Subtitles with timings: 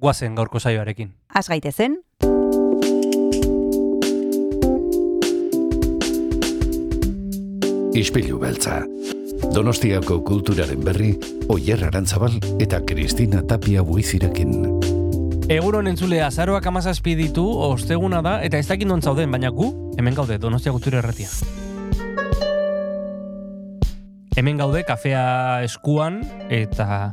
[0.00, 1.12] guazen gaurko saioarekin.
[1.34, 2.00] Az gaitezen,
[8.00, 8.84] Ispilu beltza.
[9.50, 11.10] Donostiako kulturaren berri,
[11.50, 14.52] Oyer Arantzabal eta Kristina Tapia buizirekin.
[15.50, 20.14] Eguron entzule azaroak amazazpi ditu, osteguna da, eta ez dakit non zauden, baina gu, hemen
[20.14, 21.28] gaude, Donostia Kultura Erratia.
[24.38, 25.24] Hemen gaude, kafea
[25.66, 27.10] eskuan, eta,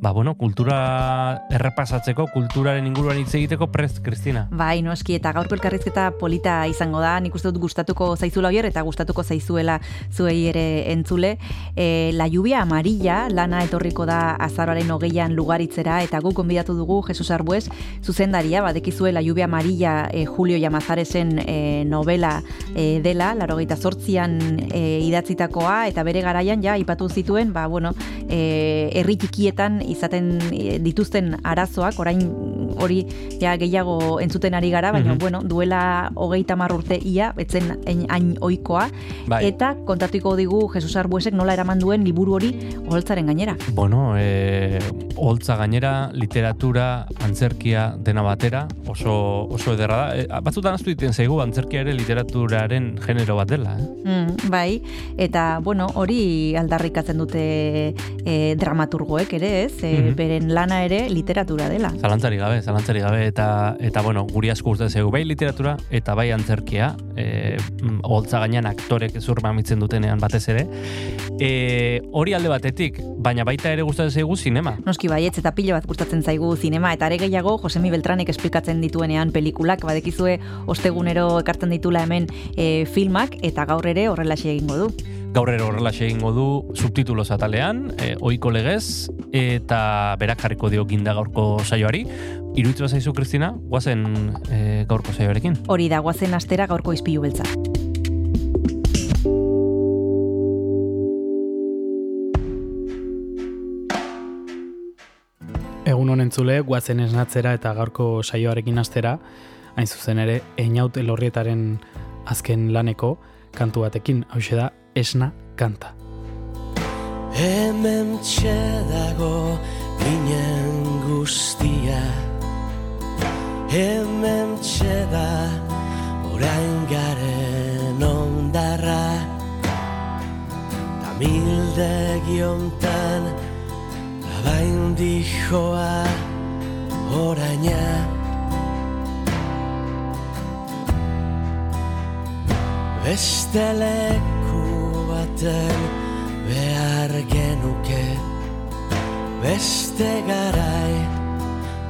[0.00, 4.46] ba, bueno, kultura errepasatzeko, kulturaren inguruan hitz egiteko prest, Kristina.
[4.50, 8.82] bai, noski, eta gaurko elkarrizketa polita izango da, nik uste dut gustatuko zaizula oier, eta
[8.86, 9.80] gustatuko zaizuela
[10.12, 11.36] zuei ere entzule.
[11.74, 17.30] E, la lluvia amarilla, lana etorriko da azaroaren hogeian lugaritzera, eta guk konbidatu dugu Jesus
[17.34, 17.68] Arbues,
[18.04, 22.42] zuzendaria, badekizue La lluvia amarilla e, Julio Llamazaresen e, novela
[22.74, 24.38] e, dela, larogeita sortzian
[24.70, 27.94] e, idatzitakoa, eta bere garaian ja ipatu zituen, ba, bueno,
[28.28, 32.20] e, herri txikietan izaten e, dituzten arazoak, orain
[32.78, 33.00] hori
[33.40, 35.18] ja gehiago entzuten ari gara, baina Mhm.
[35.18, 38.88] bueno, duela hogeita hamar urte ia, etzen hain, oikoa,
[39.26, 39.44] Bai.
[39.46, 42.52] eta kontatuko digu Jesus Arbuesek nola eraman duen liburu hori
[42.88, 43.56] oholtzaren gainera.
[43.74, 44.78] Bueno, e,
[45.16, 50.16] holtza gainera, literatura, antzerkia dena batera, oso, oso ederra da.
[50.16, 53.88] E, batzutan aztu diten zaigu, antzerkia ere literaturaren genero bat dela, eh?
[54.04, 54.80] Mm, bai,
[55.16, 57.42] eta bueno, hori aldarrikatzen dute
[58.24, 59.77] e, dramaturgoek ere, ez?
[59.82, 60.16] E, Mhm.
[60.16, 61.92] Beren lana ere literatura dela.
[62.00, 66.30] Zalantzari gabe, zalantzari gabe, eta, eta bueno, guri asko gustatzen zaigu bai literatura, eta bai
[66.32, 70.66] antzerkia, e, mm, holtza gainean aktorek zur mamitzen dutenean batez ere.
[71.40, 74.76] E, hori alde batetik, baina baita ere gustatzen zaigu sinema.
[74.84, 79.30] Noski baietz eta pilo bat gustatzen zaigu zinema eta are gehiago Josemi Beltranek esplikatzen dituenean
[79.32, 84.90] pelikulak badekizue ostegunero ekartzen ditula hemen e, filmak eta gaur ere horrelaxe egingo du.
[85.28, 86.44] Gaur ere horrela egingo du
[86.74, 92.06] subtitulos atalean, e, oiko legez, eta berak jarriko dio ginda gaurko saioari.
[92.56, 94.06] Iruditzen zaizu, Kristina, guazen
[94.50, 95.58] e, gaurko saioarekin.
[95.68, 97.44] Hori da guazen astera gaurko izpilu beltza.
[105.88, 109.18] Egun honen zule, guazen esnatzera eta gaurko saioarekin astera,
[109.76, 111.78] hain zuzen ere, einaut elorrietaren
[112.28, 113.18] azken laneko
[113.56, 115.92] kantu batekin, hau da, esna kanta.
[117.38, 119.58] Hemen txedago
[120.00, 122.02] ginen guztia.
[123.70, 125.28] Hemen txeda
[126.32, 129.04] orain garen ondarra.
[131.04, 133.30] Tamildegi hontan
[134.38, 135.92] abain dijoa
[137.22, 137.84] oraina.
[143.04, 144.37] Beste leku
[145.38, 145.80] baten
[146.46, 148.06] behar genuke.
[149.42, 150.94] Beste garai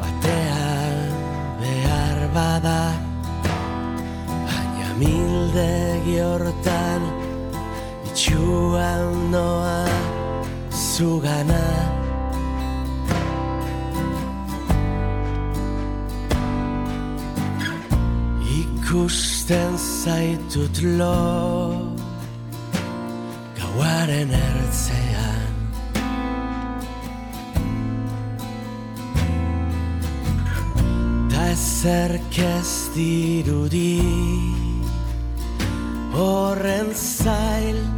[0.00, 0.97] batean
[1.60, 2.82] behar bada.
[4.47, 7.03] Baina mildegi hortan
[8.09, 9.84] itxuan noa
[10.70, 11.65] zugana.
[18.60, 21.97] Ikusten zaitut lo
[24.09, 25.57] Gauaren ertzean.
[31.29, 34.01] Ta ezerk ez dirudi
[36.17, 37.97] Horren zail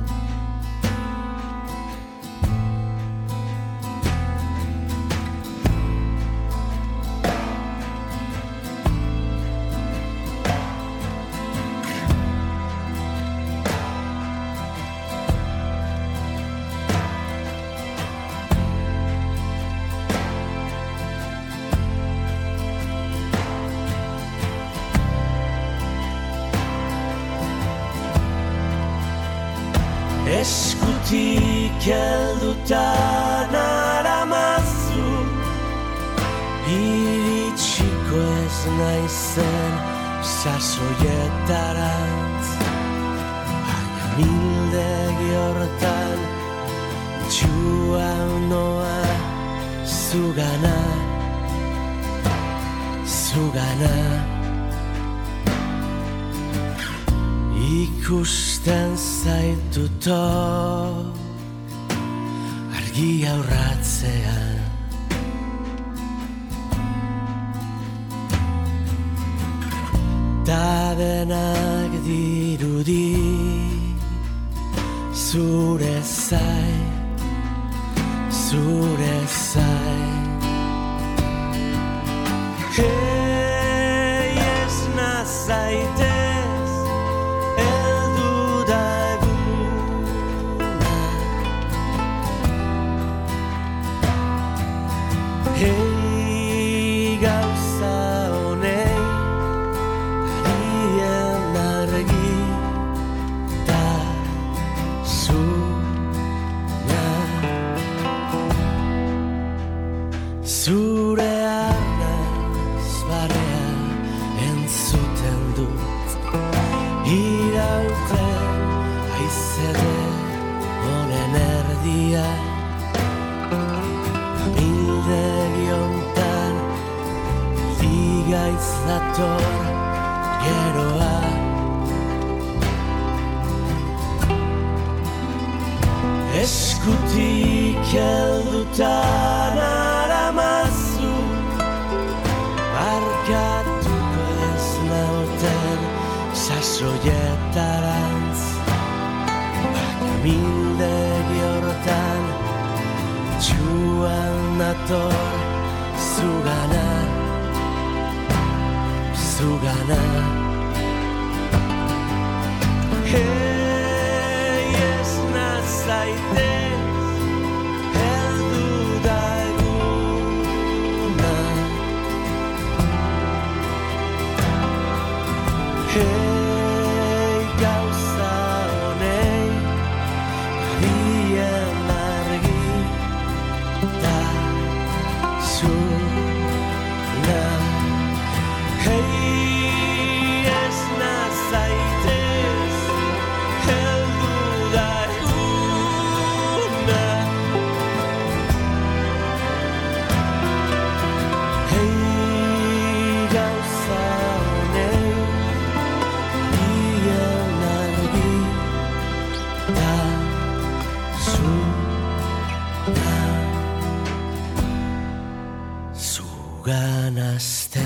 [217.41, 217.79] Zugan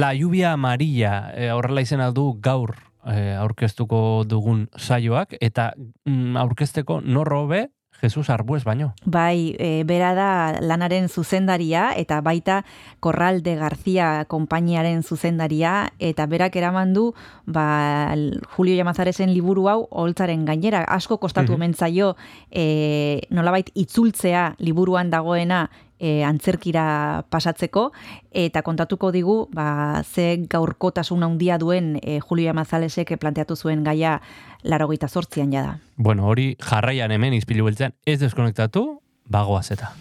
[0.00, 2.72] La lluvia amarilla, e, horrela izena du gaur
[3.04, 5.74] e, aurkeztuko dugun saioak, eta
[6.08, 7.66] mm, aurkezteko norrobe
[8.00, 8.94] Jesus Arbues baino.
[9.04, 10.28] Bai, e, bera da
[10.64, 12.62] lanaren zuzendaria eta baita
[13.00, 17.10] Korral de García konpainiaren zuzendaria eta berak eraman du
[17.44, 18.14] ba,
[18.56, 21.60] Julio Llamazarezen liburu hau holtzaren gainera asko kostatu Mhm.
[21.60, 22.16] omen zaio
[22.50, 25.68] e, nolabait itzultzea liburuan dagoena
[26.00, 27.90] e, antzerkira pasatzeko
[28.32, 34.20] eta kontatuko digu ba, ze gaurkotasun handia duen e, Julio Llamazaresek planteatu zuen gaia
[34.64, 35.78] larogeita zortzian jada.
[35.96, 39.92] Bueno, hori jarraian hemen izpilu beltzean ez deskonektatu, bagoaz eta.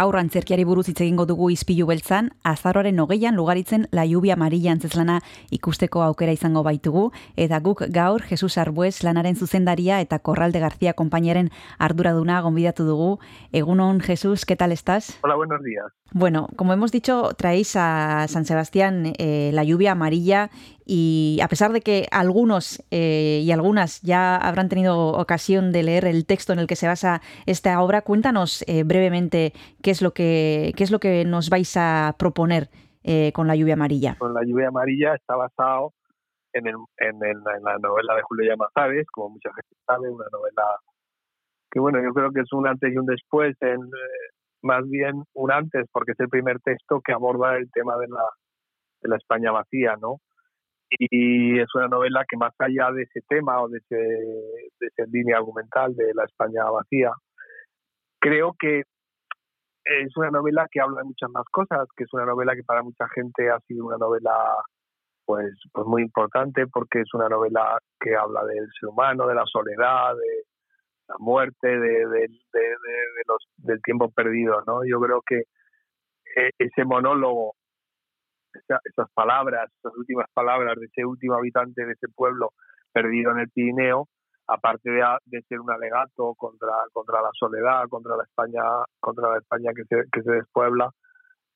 [0.00, 5.18] Gaur antzerkiari buruz hitz egingo dugu izpilu beltzan, azaroaren hogeian lugaritzen la lluvia amarilla antzeslana
[5.52, 7.02] ikusteko aukera izango baitugu,
[7.36, 13.10] eta guk gaur Jesus Arbues lanaren zuzendaria eta Korralde García konpainaren arduraduna gonbidatu dugu.
[13.52, 15.18] Egunon, Jesus, ¿qué tal estás?
[15.20, 15.92] Hola, buenos días.
[16.12, 20.50] Bueno, como hemos dicho, traéis a San Sebastián eh, la lluvia amarilla
[20.84, 26.04] y a pesar de que algunos eh, y algunas ya habrán tenido ocasión de leer
[26.04, 30.12] el texto en el que se basa esta obra, cuéntanos eh, brevemente qué es lo
[30.12, 32.68] que qué es lo que nos vais a proponer
[33.02, 34.16] eh, con la lluvia amarilla.
[34.18, 35.92] Con la lluvia amarilla está basado
[36.52, 40.26] en, el, en, el, en la novela de Julio Llamazares, como mucha gente sabe, una
[40.32, 40.62] novela
[41.70, 44.30] que bueno, yo creo que es un antes y un después, en, eh,
[44.62, 48.24] más bien un antes, porque es el primer texto que aborda el tema de la,
[49.02, 50.16] de la España vacía, ¿no?
[50.98, 55.38] Y es una novela que más allá de ese tema o de, ese, de línea
[55.38, 57.12] argumental de la España vacía,
[58.20, 58.82] creo que
[59.84, 62.82] es una novela que habla de muchas más cosas, que es una novela que para
[62.82, 64.32] mucha gente ha sido una novela
[65.24, 69.44] pues, pues muy importante porque es una novela que habla del ser humano, de la
[69.46, 70.44] soledad, de
[71.08, 74.80] la muerte, de, de, de, los, del tiempo perdido, ¿no?
[74.84, 75.44] Yo creo que
[76.36, 77.54] eh, ese monólogo
[78.54, 82.52] esa, esas palabras, esas últimas palabras de ese último habitante de ese pueblo
[82.92, 84.08] perdido en el Pirineo,
[84.46, 88.62] aparte de, de, ser un alegato contra, contra la soledad, contra la España,
[88.98, 90.90] contra la España que se, que se despuebla,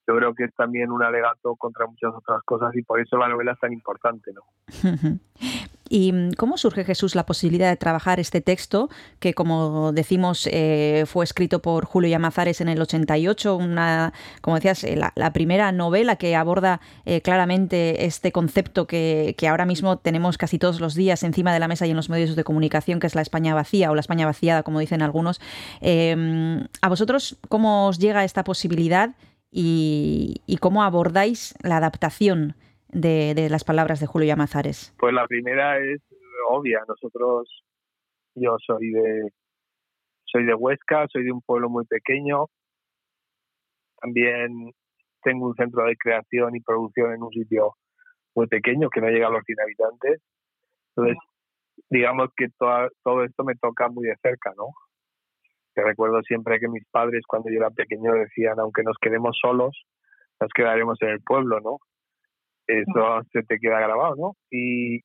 [0.06, 3.28] yo creo que es también un alegato contra muchas otras cosas y por eso la
[3.28, 4.42] novela es tan importante, ¿no?
[5.96, 11.24] ¿Y cómo surge Jesús la posibilidad de trabajar este texto que, como decimos, eh, fue
[11.24, 16.34] escrito por Julio Llamazares en el 88, una, como decías, eh, la, primera novela que
[16.34, 21.60] aborda eh, claramente este concepto que, ahora mismo tenemos casi todos los días encima de
[21.60, 24.00] la mesa y en los medios de comunicación, que es la España vacía o la
[24.00, 25.40] España vaciada, como dicen algunos.
[25.80, 29.14] Eh, ¿A vosotros cómo os llega esta posibilidad
[29.52, 32.56] y cómo abordáis la adaptación?
[32.94, 34.94] De, las palabras de Julio Llamazares?
[34.98, 36.00] Pues la primera es
[36.48, 36.80] obvia.
[36.88, 37.64] Nosotros,
[38.34, 39.30] yo soy de,
[40.24, 42.46] soy de Huesca, soy de un pueblo muy pequeño.
[44.00, 44.72] También
[45.22, 47.74] tengo un centro de creación y producción en un sitio
[48.34, 50.22] muy pequeño que no llega a los 100 habitantes.
[50.90, 51.18] Entonces,
[51.88, 54.66] digamos que todo esto me toca muy de cerca, ¿no?
[55.74, 59.84] Que recuerdo siempre que mis padres cuando yo era pequeño decían, aunque nos quedemos solos,
[60.40, 61.78] nos quedaremos en el pueblo, ¿no?
[62.66, 64.36] Eso se te queda grabado, ¿no?
[64.50, 65.00] Y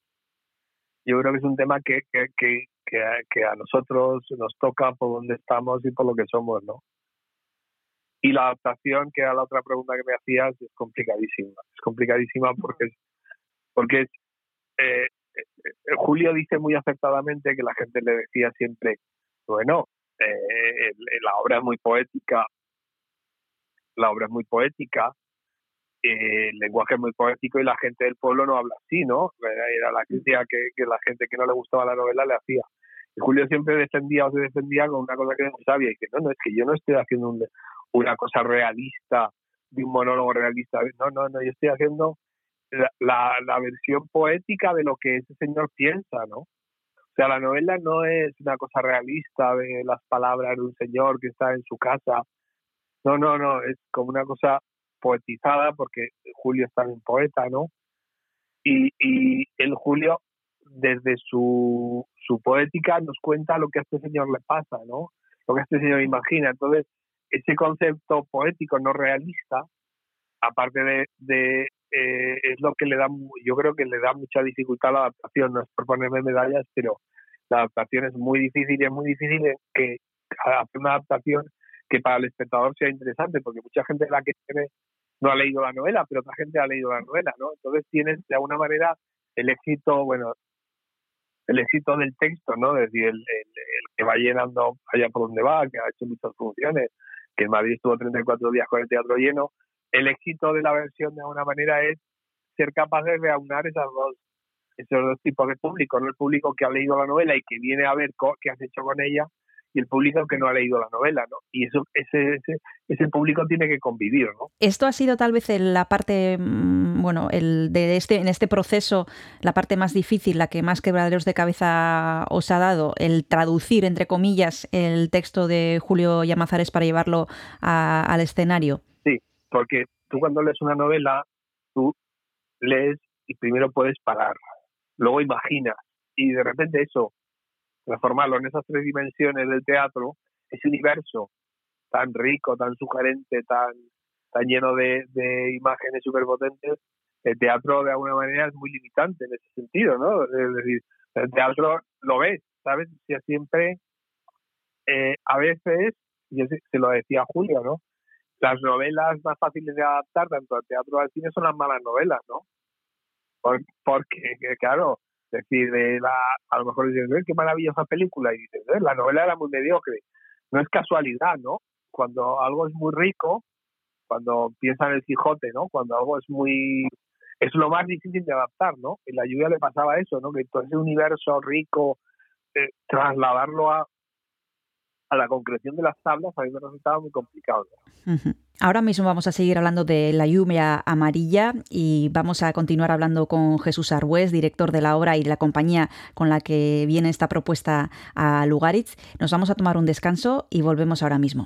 [1.05, 4.55] yo creo que es un tema que, que, que, que, a, que a nosotros nos
[4.59, 6.81] toca por donde estamos y por lo que somos, ¿no?
[8.21, 11.61] Y la adaptación, que era la otra pregunta que me hacías, es complicadísima.
[11.73, 12.93] Es complicadísima porque es,
[13.73, 14.09] porque es,
[14.77, 18.97] eh, eh, Julio dice muy acertadamente que la gente le decía siempre,
[19.47, 19.85] bueno,
[20.19, 20.91] eh,
[21.21, 22.45] la obra es muy poética,
[23.95, 25.13] la obra es muy poética,
[26.03, 29.31] eh, el lenguaje es muy poético y la gente del pueblo no habla así, ¿no?
[29.41, 32.61] Era la crítica que, que, la gente que no le gustaba la novela le hacía.
[33.15, 36.07] Y Julio siempre defendía o se defendía con una cosa que no sabía y que
[36.13, 37.43] no, no, es que yo no estoy haciendo un,
[37.93, 39.29] una cosa realista,
[39.71, 42.17] de un monólogo realista, no, no, no, yo estoy haciendo
[42.71, 46.39] la, la, la versión poética de lo que ese señor piensa, ¿no?
[46.39, 51.19] O sea, la novela no es una cosa realista de las palabras de un señor
[51.19, 52.21] que está en su casa.
[53.03, 54.59] No, no, no, es como una cosa
[55.01, 57.67] poetizada, porque Julio es también poeta, ¿no?
[58.63, 60.19] Y, y el Julio,
[60.61, 65.09] desde su, su poética, nos cuenta lo que a este señor le pasa, ¿no?
[65.47, 66.49] Lo que a este señor imagina.
[66.51, 66.85] Entonces,
[67.29, 69.63] ese concepto poético no realista,
[70.41, 73.07] aparte de, de eh, es lo que le da,
[73.43, 76.65] yo creo que le da mucha dificultad a la adaptación, no es por ponerme medallas,
[76.73, 76.97] pero
[77.49, 79.41] la adaptación es muy difícil y es muy difícil
[79.73, 79.97] que
[80.45, 81.45] hacer una adaptación
[81.89, 84.67] que para el espectador sea interesante, porque mucha gente la que tiene
[85.21, 87.51] no ha leído la novela, pero otra gente ha leído la novela, ¿no?
[87.53, 88.95] Entonces tienes de alguna manera
[89.35, 90.33] el éxito, bueno,
[91.47, 92.77] el éxito del texto, ¿no?
[92.77, 96.05] Es decir, el, el, el, que va llenando allá por donde va, que ha hecho
[96.05, 96.91] muchas funciones,
[97.35, 99.51] que en Madrid estuvo 34 días con el teatro lleno,
[99.91, 101.97] el éxito de la versión de alguna manera es
[102.55, 104.15] ser capaz de reaunar esas dos,
[104.77, 106.07] esos dos tipos de público, ¿no?
[106.07, 108.81] El público que ha leído la novela y que viene a ver qué has hecho
[108.83, 109.25] con ella,
[109.73, 111.37] y el público que no ha leído la novela, ¿no?
[111.51, 114.47] Y eso, ese, ese, ese público tiene que convivir, ¿no?
[114.59, 119.05] Esto ha sido tal vez la parte, bueno, el de este, en este proceso,
[119.41, 123.85] la parte más difícil, la que más quebraderos de cabeza os ha dado, el traducir,
[123.85, 127.27] entre comillas, el texto de Julio Llamazares para llevarlo
[127.61, 128.81] a, al escenario.
[129.03, 131.23] Sí, porque tú cuando lees una novela,
[131.73, 131.93] tú
[132.59, 134.33] lees y primero puedes parar,
[134.97, 135.75] luego imaginas,
[136.15, 137.13] y de repente eso
[137.85, 140.13] transformarlo en esas tres dimensiones del teatro,
[140.49, 141.31] ese universo
[141.89, 143.73] tan rico, tan sugerente, tan,
[144.31, 146.79] tan lleno de, de imágenes superpotentes,
[147.23, 150.23] el teatro de alguna manera es muy limitante en ese sentido, ¿no?
[150.23, 150.81] Es decir,
[151.15, 152.87] el teatro lo ves, ¿sabes?
[153.07, 153.77] Si siempre,
[154.87, 155.95] eh, a veces,
[156.29, 157.77] y se, lo decía Julio, ¿no?
[158.39, 161.81] Las novelas más fáciles de adaptar tanto al teatro como al cine son las malas
[161.83, 162.41] novelas, ¿no?
[163.41, 164.55] Por- porque, que,
[165.29, 166.13] claro, decir, de la,
[166.49, 169.49] a lo mejor dices, "Eh, qué maravillosa película, y dices, "Eh, la novela era muy
[169.49, 169.99] mediocre.
[170.51, 171.59] No es casualidad, ¿no?
[171.91, 173.43] Cuando algo es muy rico,
[174.07, 175.67] cuando piensa en el Quijote, ¿no?
[175.69, 176.87] Cuando algo es muy...
[177.39, 178.97] Es lo más difícil de adaptar, ¿no?
[179.05, 180.31] En la lluvia le pasaba eso, ¿no?
[180.31, 181.97] Que todo ese universo rico,
[182.55, 183.87] eh, trasladarlo a,
[185.11, 187.65] a la concreción de las tablas, a mí me resultaba muy complicado.
[188.05, 188.13] ¿no?
[188.15, 188.29] Ujú.
[188.61, 193.25] Ahora mismo vamos a seguir hablando de la lluvia amarilla y vamos a continuar hablando
[193.27, 197.29] con Jesús Arbués, director de la obra y la compañía con la que viene esta
[197.29, 198.97] propuesta a Lugaritz.
[199.17, 201.45] Nos vamos a tomar un descanso y volvemos ahora mismo.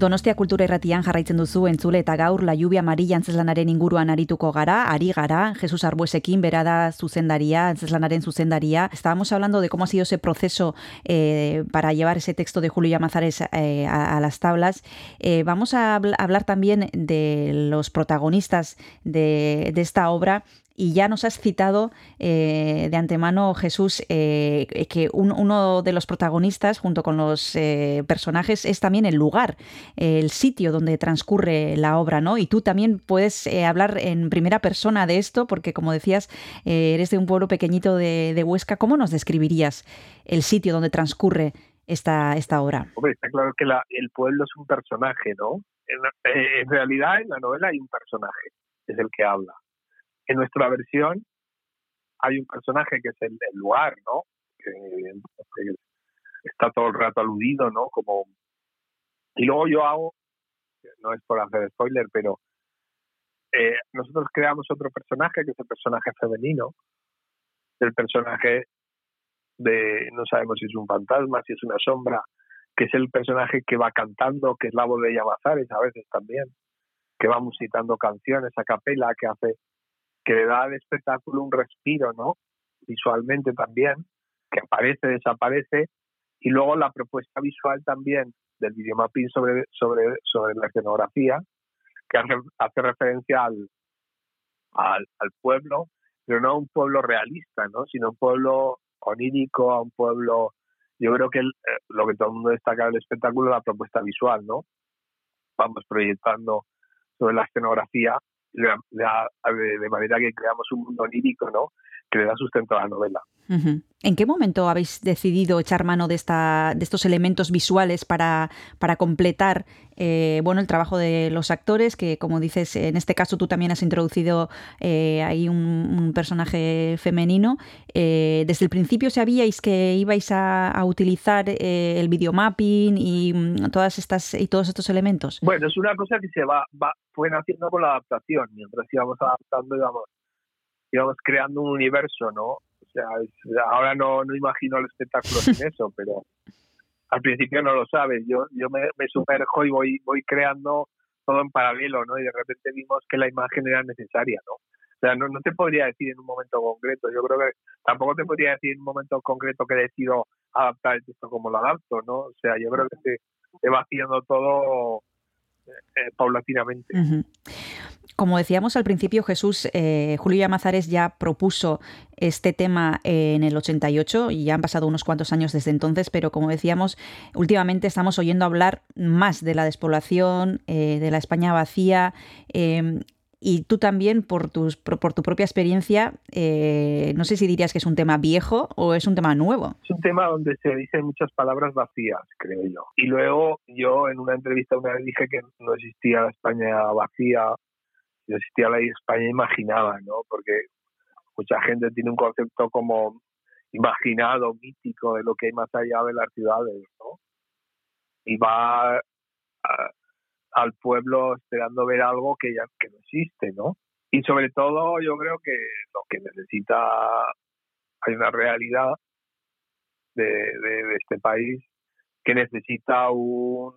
[0.00, 4.78] Donostia Kultura Irratian jarraitzen duzu entzule eta gaur La Lluvia Amarilla antzeslanaren inguruan arituko gara,
[4.88, 8.88] ari gara, Jesus Arbuesekin, bera da zuzendaria, antzeslanaren zuzendaria.
[8.94, 12.88] Estábamos hablando de cómo ha sido ese proceso eh, para llevar ese texto de Julio
[12.88, 14.82] Llamazares eh, a, las tablas.
[15.18, 20.44] Eh, vamos a habl- hablar también de los protagonistas de esta obra
[20.80, 26.06] y ya nos has citado eh, de antemano, Jesús, eh, que un- uno de los
[26.06, 29.56] protagonistas, junto con los eh, personajes, es también el lugar,
[29.96, 32.38] el sitio donde transcurre la obra, ¿no?
[32.38, 36.28] Y tú también puedes eh, hablar en primera persona de esto, porque como decías,
[36.64, 38.76] eh, eres de un pueblo pequeñito de, de Huesca.
[38.76, 39.84] ¿Cómo nos describirías
[40.24, 41.52] el sitio donde transcurre
[41.86, 42.86] esta, esta obra?
[42.94, 45.62] Hombre, está claro que la- el pueblo es un personaje, ¿no?
[45.88, 45.98] En,
[46.32, 48.48] eh, en realidad, en la novela hay un personaje,
[48.86, 49.52] es el que habla.
[50.30, 51.24] En nuestra versión
[52.20, 54.22] hay un personaje que es el, el lugar, ¿no?
[54.58, 54.72] Que,
[56.44, 57.88] está todo el rato aludido, ¿no?
[57.90, 58.26] Como
[59.34, 60.14] y luego yo hago,
[61.02, 62.38] no es por hacer spoiler, pero
[63.52, 66.74] eh, nosotros creamos otro personaje que es el personaje femenino,
[67.80, 68.66] el personaje
[69.58, 72.22] de no sabemos si es un fantasma, si es una sombra,
[72.76, 76.06] que es el personaje que va cantando, que es la voz de Llamazares a veces
[76.08, 76.44] también,
[77.18, 79.54] que va musitando canciones a capela, que hace,
[80.24, 82.36] que le da al espectáculo un respiro, ¿no?
[82.86, 83.94] Visualmente también,
[84.50, 85.86] que aparece, desaparece,
[86.40, 91.38] y luego la propuesta visual también del videomapping sobre, sobre, sobre la escenografía,
[92.08, 93.68] que hace, hace referencia al,
[94.72, 95.86] al, pueblo,
[96.26, 97.86] pero no a un pueblo realista, ¿no?
[97.86, 100.54] sino un pueblo onírico, a un pueblo...
[100.98, 104.02] Yo creo que eh, lo que todo el mundo destaca del espectáculo es la propuesta
[104.02, 104.66] visual, ¿no?
[105.56, 106.66] Vamos proyectando
[107.18, 108.18] sobre la escenografía
[108.52, 111.72] de, de- de manera que creamos un mundo onírico, ¿no?
[112.10, 113.20] Que le da sustento a la novela.
[114.02, 118.94] ¿En qué momento habéis decidido echar mano de, esta, de estos elementos visuales para, para
[118.94, 121.96] completar eh, bueno, el trabajo de los actores?
[121.96, 126.94] Que, como dices, en este caso tú también has introducido eh, ahí un, un personaje
[126.98, 127.56] femenino.
[127.92, 133.70] Eh, ¿Desde el principio sabíais que ibais a, a utilizar eh, el videomapping y, mm,
[133.72, 135.40] todas estas, y todos estos elementos?
[135.42, 138.46] Bueno, es una cosa que se va, va fue naciendo con la adaptación.
[138.54, 140.04] Mientras íbamos adaptando, íbamos,
[140.92, 142.44] íbamos creando un universo, ¿no?
[142.46, 146.22] O sea, es- ahora no, no imagino el espectáculo sin eso, pero
[147.10, 148.24] al principio no lo sabes.
[148.28, 150.88] Yo, yo me, me sumerjo y voy, voy creando
[151.26, 152.18] todo en paralelo, ¿no?
[152.18, 154.54] Y de repente vimos que la imagen era necesaria, ¿no?
[154.54, 157.08] O sea, no, no te podría decir en un momento concreto.
[157.14, 161.04] Yo creo que tampoco te podría decir en un momento concreto que decido adaptar el
[161.04, 162.14] texto como lo adapto, ¿no?
[162.28, 163.16] O sea, yo creo que se,
[163.60, 165.02] se va haciendo todo
[165.96, 166.94] eh, paulatinamente.
[168.16, 171.80] Como decíamos al principio, Jesús, eh, Julio Llamazares ya propuso
[172.18, 176.30] este tema en el 88 y ya han pasado unos cuantos años desde entonces, pero
[176.30, 176.98] como decíamos,
[177.34, 182.12] últimamente estamos oyendo hablar más de la despoblación, eh, de la España vacía.
[183.40, 187.78] Y tú también, por, tus, por tu propia experiencia, eh, no sé si dirías que
[187.78, 189.76] es un tema viejo o es un tema nuevo.
[189.82, 192.84] Es un tema donde se dicen muchas palabras vacías, creo yo.
[192.96, 197.46] Y luego yo en una entrevista una vez dije que no existía la España vacía,
[198.26, 200.22] no existía la España imaginada, ¿no?
[200.28, 200.52] Porque
[201.36, 203.22] mucha gente tiene un concepto como
[203.72, 207.18] imaginado, mítico de lo que hay más allá de las ciudades, ¿no?
[208.26, 209.00] Y va a-
[210.52, 213.76] al pueblo esperando ver algo que ya que no existe, ¿no?
[214.10, 215.52] Y sobre todo yo creo que
[215.94, 216.76] lo que necesita
[218.02, 218.94] hay una realidad
[220.14, 221.62] de, este país
[222.24, 223.74] que necesita un,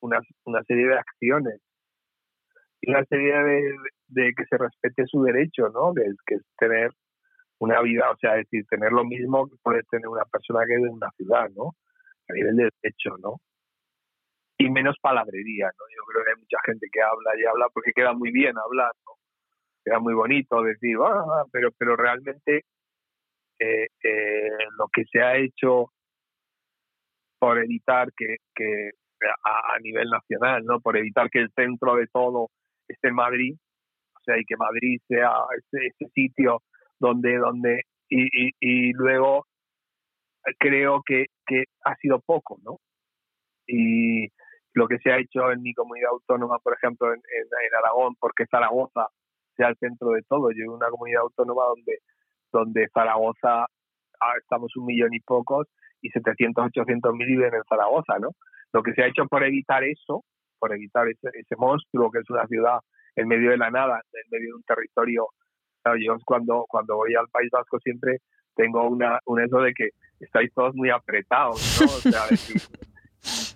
[0.00, 1.60] una, una serie de acciones
[2.80, 3.76] y una serie de,
[4.08, 5.94] de que se respete su derecho, ¿no?
[5.94, 6.90] Que es, que es tener
[7.58, 10.74] una vida, o sea, es decir, tener lo mismo que puede tener una persona que
[10.74, 11.74] es de una ciudad, ¿no?
[12.28, 13.40] A nivel de derecho, ¿no?
[14.58, 15.84] Y menos palabrería, ¿no?
[15.96, 18.92] Yo creo que hay mucha gente que habla y habla porque queda muy bien hablar,
[19.04, 19.12] ¿no?
[19.84, 22.64] Queda muy bonito decir, "Ah", pero, pero realmente
[23.58, 25.90] eh, eh, lo que se ha hecho
[27.38, 28.90] por evitar que, que
[29.44, 30.80] a, nivel nacional, ¿no?
[30.80, 32.48] Por evitar que el centro de todo
[32.88, 33.54] esté en Madrid,
[34.16, 36.62] o sea, y que Madrid sea ese, ese sitio
[36.98, 39.46] donde, donde y, y, y luego
[40.58, 42.78] creo que, que ha sido poco, ¿no?
[43.66, 44.28] Y
[44.74, 47.20] lo que se ha hecho en mi comunidad autónoma, por ejemplo, en,
[47.78, 49.06] Aragón, porque Zaragoza
[49.56, 50.50] sea el centro de todo.
[50.50, 51.98] Yo en una comunidad autónoma donde,
[52.52, 55.68] donde Zaragoza ah, estamos un millón y pocos
[56.02, 58.30] y 700, 800 mil viven en Zaragoza, ¿no?
[58.72, 60.24] Lo que se ha hecho por evitar eso,
[60.58, 62.80] por evitar ese, ese monstruo que es una ciudad
[63.14, 65.28] en medio de la nada, en medio de un territorio.
[66.00, 68.18] Yo cuando, cuando voy al País Vasco siempre
[68.56, 71.86] tengo una, un eso de que estáis todos muy apretados, ¿no?
[71.86, 72.22] O sea,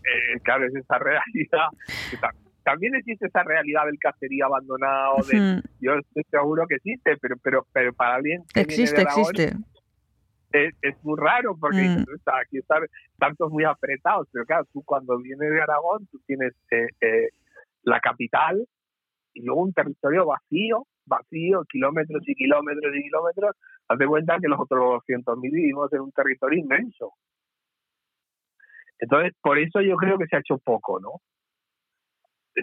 [0.05, 1.69] eh, claro, es esa realidad.
[2.65, 7.67] también existe esa realidad del cacería abandonado, de, yo estoy seguro que existe, pero pero
[7.73, 9.57] pero para alguien que viene Existe, de Aragón existe.
[10.53, 11.97] es, es muy raro porque Mm.
[11.99, 12.83] dices, "Está, aquí están
[13.19, 17.29] tantos muy apretados, pero claro, tú cuando vienes de Aragón, tú tienes eh, eh,
[17.85, 18.67] la capital
[19.35, 23.57] y luego un territorio vacío, vacío, kilómetros y kilómetros y kilómetros,
[23.89, 27.13] haz de cuenta que los otros 200.000 vivimos en un territorio inmenso.
[28.99, 31.21] Entonces, por eso yo creo que se ha hecho poco, ¿no?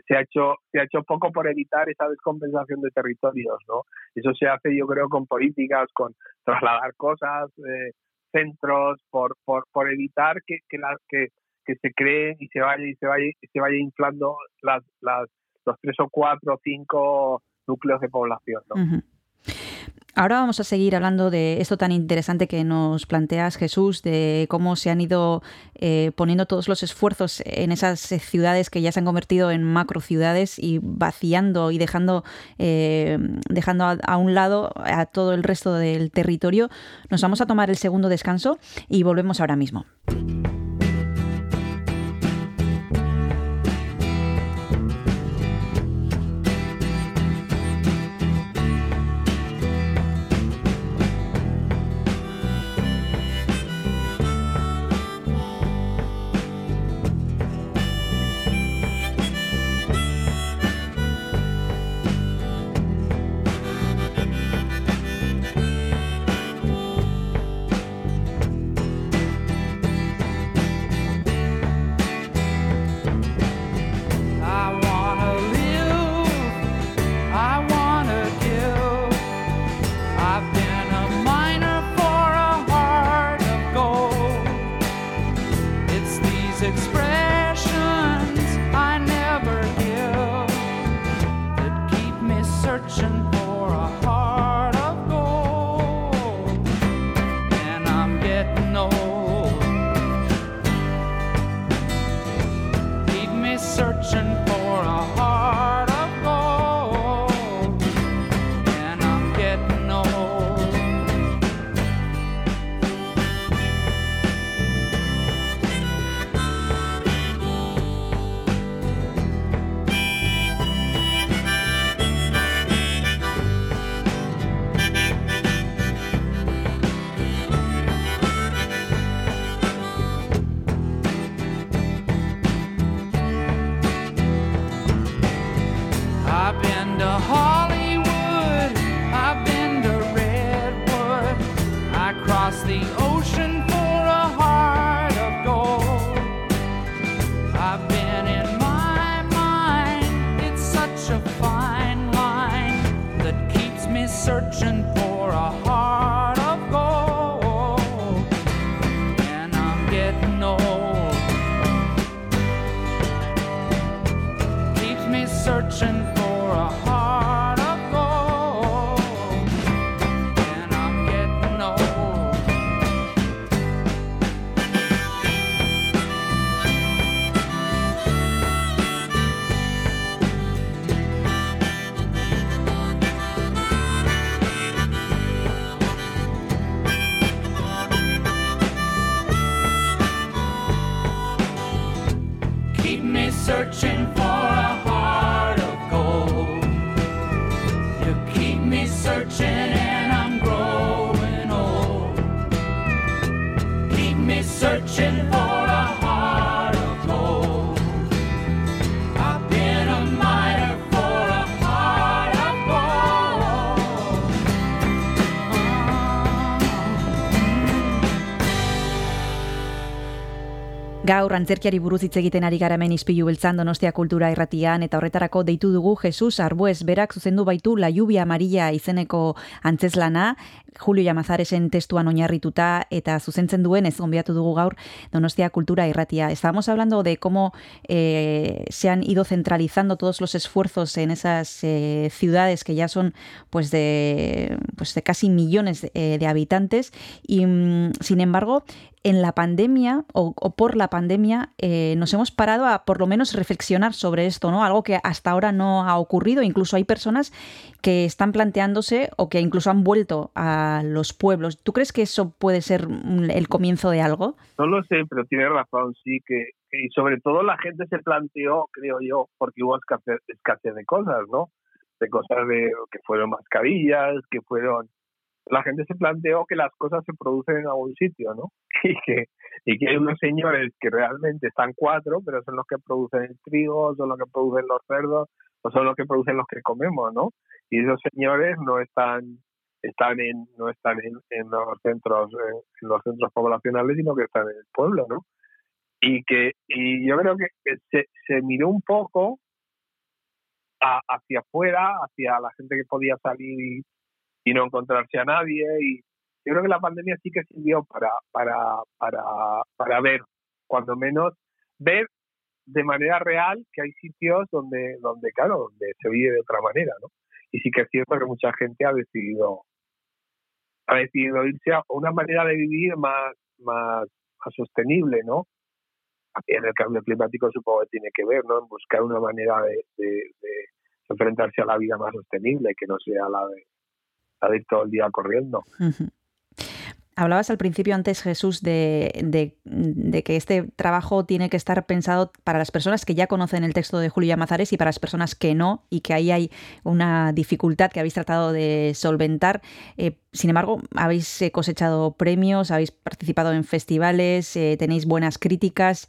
[0.07, 3.83] Se ha hecho, se ha hecho poco por evitar esa descompensación de territorios, ¿no?
[4.13, 7.91] Eso se hace, yo creo, con políticas, con trasladar cosas, eh,
[8.33, 11.27] centros, por, por, por evitar que, que, la- que,
[11.65, 15.29] que se creen y se vaya y se vaya se vaya inflando las, las
[15.65, 18.75] los tres o cuatro o cinco núcleos de población, ¿no?
[18.83, 19.01] Ujú.
[20.17, 24.77] Ahora vamos a seguir hablando de esto tan interesante que nos planteas, Jesús, de cómo
[24.77, 25.43] se han ido
[25.75, 29.99] eh, poniendo todos los esfuerzos en esas ciudades que ya se han convertido en macro
[29.99, 32.23] ciudades y vaciando y dejando,
[32.59, 33.17] eh,
[33.49, 36.69] dejando a un lado a todo el resto del territorio.
[37.09, 39.85] Nos vamos a tomar el segundo descanso y volvemos ahora mismo.
[221.15, 225.45] Gaur antzerkiari buruz hitz egiten ari gara hemen ispilu beltzan Donostia Kultura Irratian eta horretarako
[225.47, 229.21] deitu dugu Jesus Arbues berak zuzendu baitu La Lluvia Amarilla izeneko
[229.63, 230.25] antzeslana
[230.79, 234.55] Julio Yamazaresen testuan oinarrituta eta zuzentzen duen ez gonbiatu dugu
[235.11, 236.31] Donostia Cultura Irratia.
[236.31, 237.53] Estábamos hablando de cómo
[237.87, 243.13] eh, se han ido centralizando todos los esfuerzos en esas eh, ciudades que ya son
[243.49, 246.91] pues de, pues de casi millones de, eh, de habitantes
[247.25, 248.63] y mm, sin embargo
[249.03, 251.51] en la pandemia o, por la pandemia
[251.95, 254.65] nos hemos parado a por lo menos reflexionar sobre esto, ¿no?
[254.65, 256.41] Algo que hasta ahora no ha ocurrido.
[256.41, 257.31] Incluso hay personas
[257.81, 261.61] que están planteándose o que incluso han vuelto a los pueblos.
[261.63, 262.87] ¿Tú crees que eso puede ser
[263.29, 264.35] el comienzo de algo?
[264.57, 268.65] No lo sé, pero tienes razón, sí, que y sobre todo la gente se planteó,
[268.71, 271.49] creo yo, porque hubo escasez, escasez de cosas, ¿no?
[271.99, 274.89] De cosas de que fueron mascarillas, que fueron
[275.47, 278.51] la gente se planteó que las cosas se producen en algún sitio, ¿no?
[278.83, 279.25] Y que,
[279.65, 283.39] y que hay unos señores que realmente están cuatro, pero son los que producen el
[283.43, 285.29] trigo, son los que producen los cerdos,
[285.63, 287.29] o son los que producen los que comemos, ¿no?
[287.69, 289.39] Y esos señores no están
[289.87, 291.13] están en no están en,
[291.49, 295.25] los centros en, en los centros poblacionales sino que están en el pueblo no
[296.01, 297.47] y que y yo creo que,
[297.91, 299.39] se, se miró un poco
[300.79, 303.81] hacia afuera hacia la gente que podía salir y,
[304.43, 306.01] y no encontrarse a nadie y
[306.45, 308.55] yo creo que la pandemia sí que sirvió para para
[308.97, 309.23] para
[309.75, 310.21] para ver
[310.67, 311.33] cuando menos
[311.79, 312.07] ver
[312.65, 316.93] de manera real que hay sitios donde donde claro donde se vive de otra manera
[317.01, 317.07] no
[317.51, 319.63] y sí que es cierto que mucha gente ha decidido
[320.87, 324.07] ha decidido irse a una manera de vivir más más,
[324.43, 325.47] más sostenible no
[326.47, 329.85] en el cambio climático supongo que tiene que ver no en buscar una manera de,
[329.97, 330.07] de,
[330.41, 330.69] de
[331.09, 333.65] enfrentarse a la vida más sostenible que no sea la de
[334.41, 335.63] a ir todo el día corriendo.
[337.17, 342.33] Hablabas al principio antes, Jesús, de, de, de, que este trabajo tiene que estar pensado
[342.43, 345.33] para las personas que ya conocen el texto de Julio Llamazares y para las personas
[345.33, 346.51] que no, y que ahí hay
[346.83, 349.61] una dificultad que habéis tratado de solventar.
[349.95, 356.07] Eh, sin embargo, habéis eh, cosechado premios, habéis participado en festivales, eh, tenéis buenas críticas.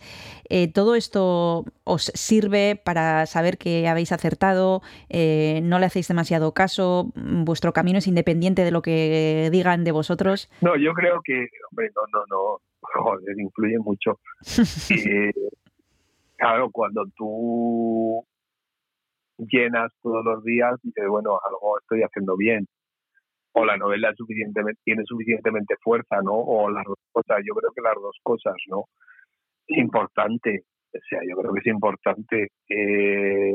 [0.48, 4.82] Eh, ¿Todo esto os sirve para saber que habéis acertado?
[5.08, 7.12] Eh, ¿No le hacéis demasiado caso?
[7.14, 10.50] ¿Vuestro camino es independiente de lo que digan de vosotros?
[10.60, 14.18] No, yo creo que, hombre, no, no, no, joder, influye mucho.
[16.36, 18.24] claro, cuando tú
[19.38, 22.66] llenas todos los días, dices, bueno, algo estoy haciendo bien
[23.58, 26.34] o la novela suficientemente, tiene suficientemente fuerza, ¿no?
[26.34, 28.84] O las dos cosas, yo creo que las dos cosas, ¿no?
[29.66, 32.48] Es importante, o sea, yo creo que es importante.
[32.68, 33.54] Eh,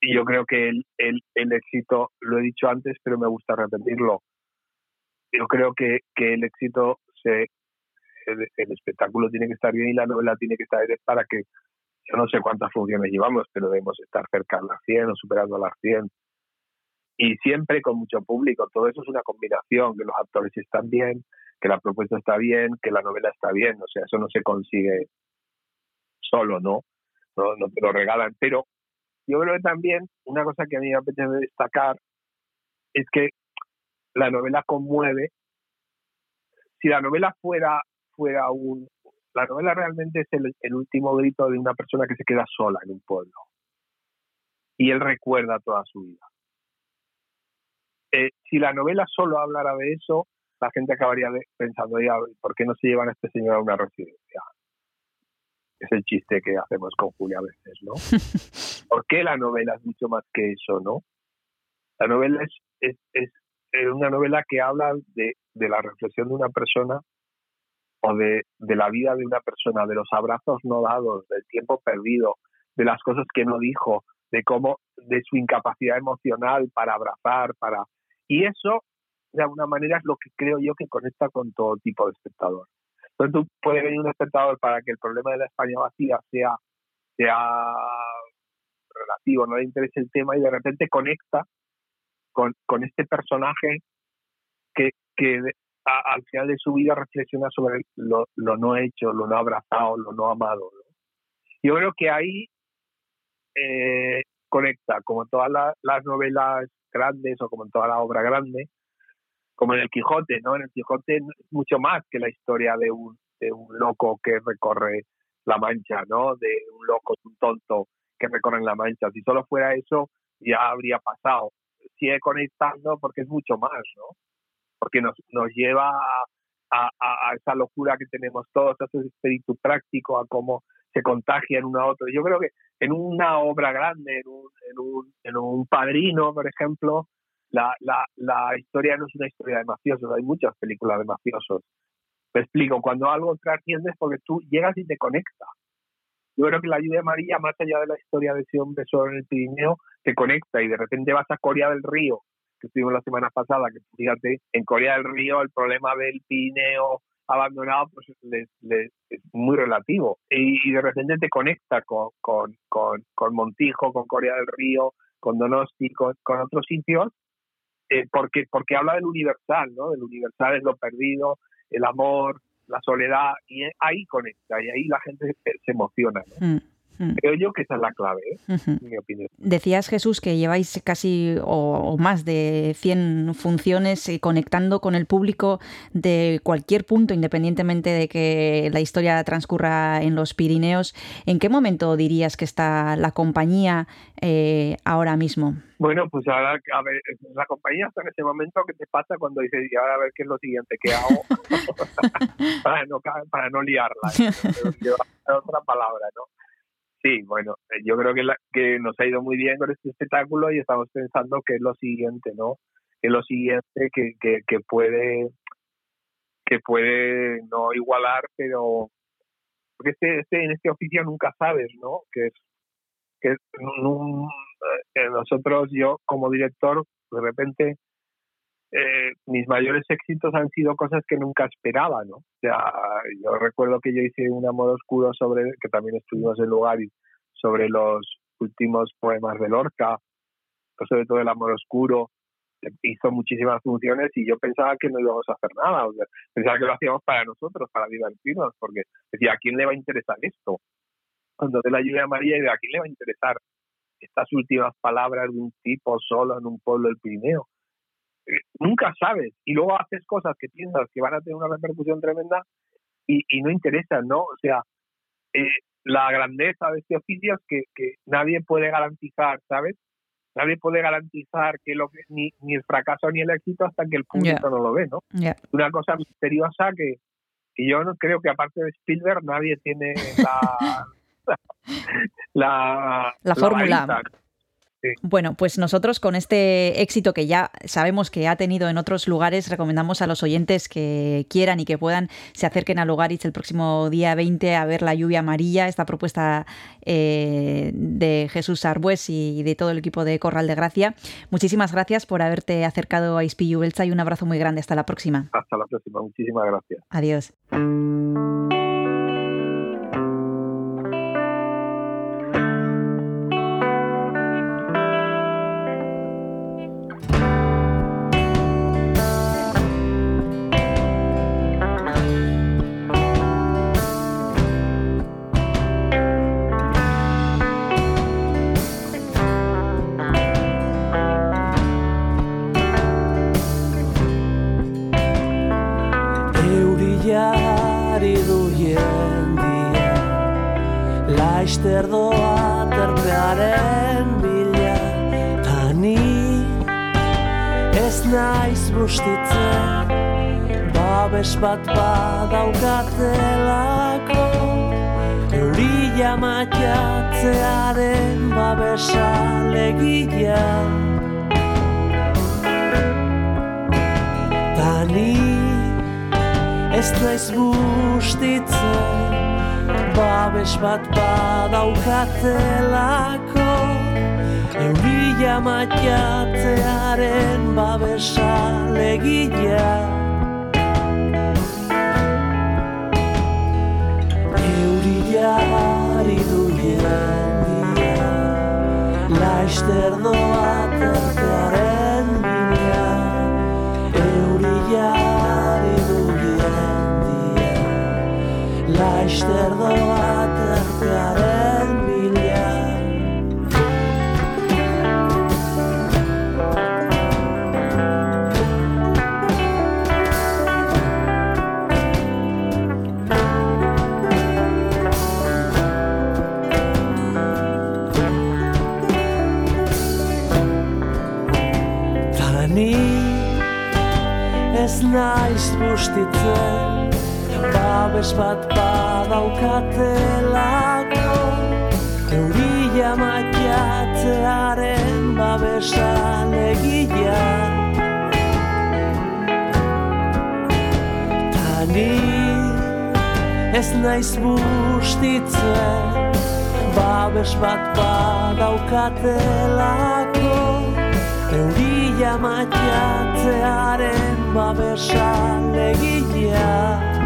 [0.00, 4.22] y yo creo que el, el, éxito, lo he dicho antes, pero me gusta repetirlo,
[5.32, 7.48] yo creo que, que el éxito, se
[8.26, 11.42] el, espectáculo tiene que estar bien y la novela tiene que estar bien para que,
[12.04, 15.58] yo no sé cuántas funciones llevamos, pero debemos estar cerca de las 100 o superando
[15.58, 16.08] las 100
[17.18, 18.68] y siempre con mucho público.
[18.72, 21.24] Todo eso es una combinación, que los actores están bien,
[21.60, 23.76] que la propuesta está bien, que la novela está bien.
[23.82, 25.08] O sea, eso no se consigue
[26.20, 26.82] solo, ¿no?
[27.36, 28.36] No, no te lo regalan.
[28.38, 28.66] Pero
[29.26, 31.96] yo creo que también una cosa que a mí me apetece destacar
[32.94, 33.30] es que
[34.14, 35.30] la novela conmueve.
[36.80, 38.86] Si la novela fuera, fuera un...
[39.34, 42.78] La novela realmente es el, el último grito de una persona que se queda sola
[42.84, 43.32] en un pueblo.
[44.76, 46.26] Y él recuerda toda su vida
[48.12, 50.26] eh, si la novela solo hablara de eso,
[50.60, 53.76] la gente acabaría pensando, ya, ¿por qué no se llevan a este señor a una
[53.76, 54.42] residencia?
[55.78, 57.92] Es el chiste que hacemos con Julia a veces, ¿no?
[58.88, 61.02] ¿Por qué la novela es mucho más que eso, no?
[62.00, 63.30] La novela es, es,
[63.72, 67.00] es una novela que habla de, de, la reflexión de una persona
[68.00, 71.80] o de, de la vida de una persona, de los abrazos no dados, del tiempo
[71.84, 72.36] perdido,
[72.76, 77.84] de las cosas que no dijo, de cómo, de su incapacidad emocional para abrazar, para
[78.28, 78.84] y eso,
[79.32, 82.66] de alguna manera, es lo que creo yo que conecta con todo tipo de espectador.
[83.12, 86.54] Entonces, tú puedes venir un espectador para que el problema de la España vacía sea,
[87.16, 87.36] sea
[88.94, 91.44] relativo, no le interese el tema y de repente conecta
[92.32, 93.78] con, con este personaje
[94.74, 95.40] que, que
[95.84, 100.30] al final de su vida reflexiona sobre lo, no hecho, lo no abrazado, lo no
[100.30, 100.70] amado.
[100.72, 100.96] ¿no?
[101.62, 102.46] Yo creo que ahí
[103.56, 108.68] eh, conecta, como todas la, las novelas grandes o como en toda la obra grande,
[109.54, 110.56] como en el Quijote, ¿no?
[110.56, 114.38] En el Quijote es mucho más que la historia de un, de un loco que
[114.44, 115.02] recorre
[115.44, 116.36] la Mancha, ¿no?
[116.36, 119.10] De un loco, un tonto que recorre la Mancha.
[119.12, 120.10] Si solo fuera eso,
[120.40, 121.50] ya habría pasado.
[121.98, 124.16] Sigue conectando porque es mucho más, ¿no?
[124.78, 126.24] Porque nos, nos lleva a,
[126.70, 130.62] a, a esa locura que tenemos todos, a ese espíritu práctico, a cómo
[130.98, 132.08] se contagian uno a otro.
[132.12, 132.48] Yo creo que
[132.80, 137.06] en una obra grande, en un, en un, en un padrino, por ejemplo,
[137.50, 141.62] la, la, la historia no es una historia de mafiosos, hay muchas películas de mafiosos.
[142.34, 145.46] Me explico, cuando algo trasciende es porque tú llegas y te conecta.
[146.36, 149.10] Yo creo que la lluvia amarilla, más allá de la historia de ese hombre solo
[149.10, 152.20] en el Pirineo, te conecta y de repente vas a Corea del Río,
[152.60, 157.00] que estuvimos la semana pasada, que fíjate, en Corea del Río el problema del Pirineo
[157.28, 163.34] abandonado pues les- les- es muy relativo y, de repente te conecta con, con, con,
[163.34, 167.12] Montijo, con Corea del Río, con Donosti, con, otros sitios,
[167.90, 169.90] eh, porque, porque habla del universal, ¿no?
[169.90, 171.38] Del universal es lo perdido,
[171.70, 176.22] el amor, la soledad, y ahí conecta, y ahí la gente se, emociona.
[176.40, 176.46] ¿no?
[176.46, 176.60] Mm,
[176.98, 178.54] mm, Creo yo que esa es la clave, ¿eh?
[178.54, 178.70] ujú.
[178.70, 179.28] en mi opinión.
[179.38, 185.06] Decías, Jesús, que lleváis casi o, o más de 100 funciones eh, conectando con el
[185.06, 185.60] público
[185.92, 190.94] de cualquier punto, independientemente de que la historia transcurra en los Pirineos.
[191.26, 193.86] ¿En qué momento dirías que está la compañía
[194.20, 195.54] eh, ahora mismo?
[195.78, 197.00] Bueno, pues ahora, a ver,
[197.34, 200.10] la compañía está en ese momento que te pasa cuando dices, y ahora a ver
[200.14, 201.22] qué es lo siguiente que hago
[202.64, 204.10] para, no, para no liarla,
[204.80, 206.22] llevar otra palabra, ¿no?
[207.02, 210.58] Sí, bueno, eh, yo creo que, nos ha ido muy bien con este espectáculo y
[210.58, 212.56] estamos pensando que es lo siguiente, ¿no?
[213.00, 215.30] Que es lo siguiente que, puede
[216.44, 218.88] que puede no igualar, pero
[219.76, 222.02] porque este, este en este oficio nunca sabes, ¿no?
[222.10, 222.32] Que es
[223.20, 223.36] que
[225.10, 227.76] nosotros, yo como director, de repente,
[228.72, 232.16] eh, mis mayores éxitos han sido cosas que nunca esperaba, ¿no?
[232.16, 232.72] O sea,
[233.22, 236.88] yo recuerdo que yo hice un amor oscuro sobre, que también estuvimos en lugar, y
[237.32, 239.96] sobre los últimos poemas de Lorca,
[240.88, 242.10] sobre todo el amor oscuro,
[242.82, 246.04] hizo muchísimas funciones y yo pensaba que no íbamos a hacer nada, o sea,
[246.34, 249.76] pensaba que lo hacíamos para nosotros, para divertirnos, porque decía, ¿a quién le va a
[249.76, 250.58] interesar esto?
[251.40, 253.36] De la lluvia María y a quién le va a interesar
[254.00, 257.46] estas últimas palabras de un tipo solo en un pueblo del Pirineo.
[258.60, 259.32] Nunca sabes.
[259.44, 262.42] Y luego haces cosas que piensas que van a tener una repercusión tremenda
[263.06, 264.20] y, y no interesan, ¿no?
[264.20, 264.62] O sea,
[265.32, 265.48] eh,
[265.84, 269.76] la grandeza de este oficio es que, que nadie puede garantizar, ¿sabes?
[270.34, 273.96] Nadie puede garantizar que lo que, ni, ni el fracaso ni el éxito hasta que
[273.96, 275.00] el público no lo ve, ¿no?
[275.52, 276.96] Una cosa misteriosa que,
[277.54, 280.86] que yo no creo que aparte de Spielberg nadie tiene la
[282.34, 283.86] la, La fórmula.
[283.86, 284.17] varita.
[285.02, 289.48] Bueno, pues nosotros con este éxito que ya sabemos que ha tenido en otros lugares,
[289.48, 293.90] recomendamos a los oyentes que quieran y que puedan se acerquen a Lugaritz el próximo
[293.90, 296.46] día 20 a ver La lluvia amarilla, esta propuesta
[296.84, 300.94] eh, de Jesús Arbues y de todo el equipo de Corral de Gracia.
[301.30, 304.60] Muchísimas gracias por haberte acercado a Ispillu Beltza y un abrazo muy grande.
[304.60, 305.28] Hasta la próxima.
[305.32, 306.00] Hasta la próxima.
[306.02, 306.84] Muchísimas gracias.
[306.90, 308.67] Adiós.
[341.48, 344.76] Laister doa terpearen bila.
[345.40, 345.96] Ta ni
[347.72, 349.88] ez naiz bustitzen
[350.76, 354.28] Babes bat badaukatelako.
[355.32, 360.52] Euria matiatzearen babesa legila
[364.52, 365.16] Ta ni
[366.76, 369.27] ez naiz bustitzen
[369.98, 373.50] babes bat badaukatzelako
[374.64, 378.34] Eurila matiatzearen babesa
[378.78, 379.70] legia
[384.50, 385.32] Eurila
[385.98, 388.10] aridu jendia
[389.20, 391.67] Laizter doa tartearen
[398.78, 402.50] Laister doa terpearen bila
[422.14, 422.74] Ta ni
[424.54, 426.77] ez naiz bustitzen
[427.42, 431.10] babes bat badaukatelako
[432.16, 437.24] Euria maiatzearen babesan egia
[441.34, 441.96] Tani
[443.60, 445.82] ez naiz bustitzen
[446.76, 450.36] Babes bat badaukatelako
[451.38, 456.97] Euria maiatzearen babesan egia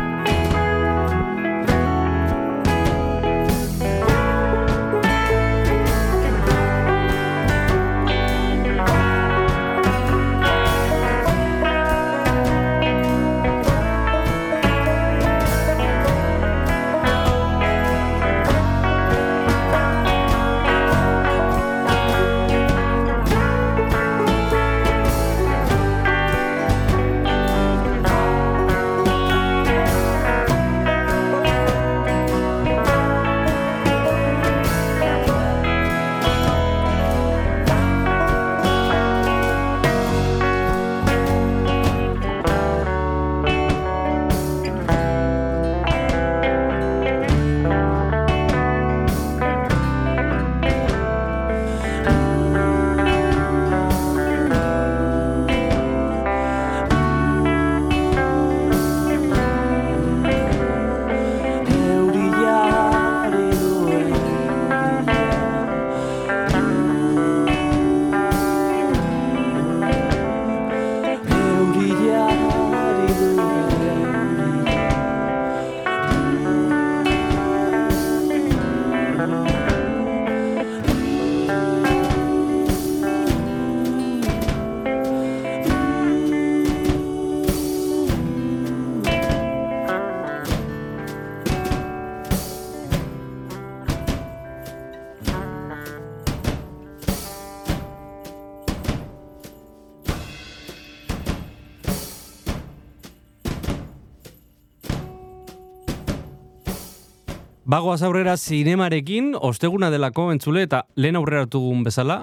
[107.83, 112.21] Bagoaz aurrera zinemarekin, osteguna delako entzule eta lehen aurrera dugun bezala,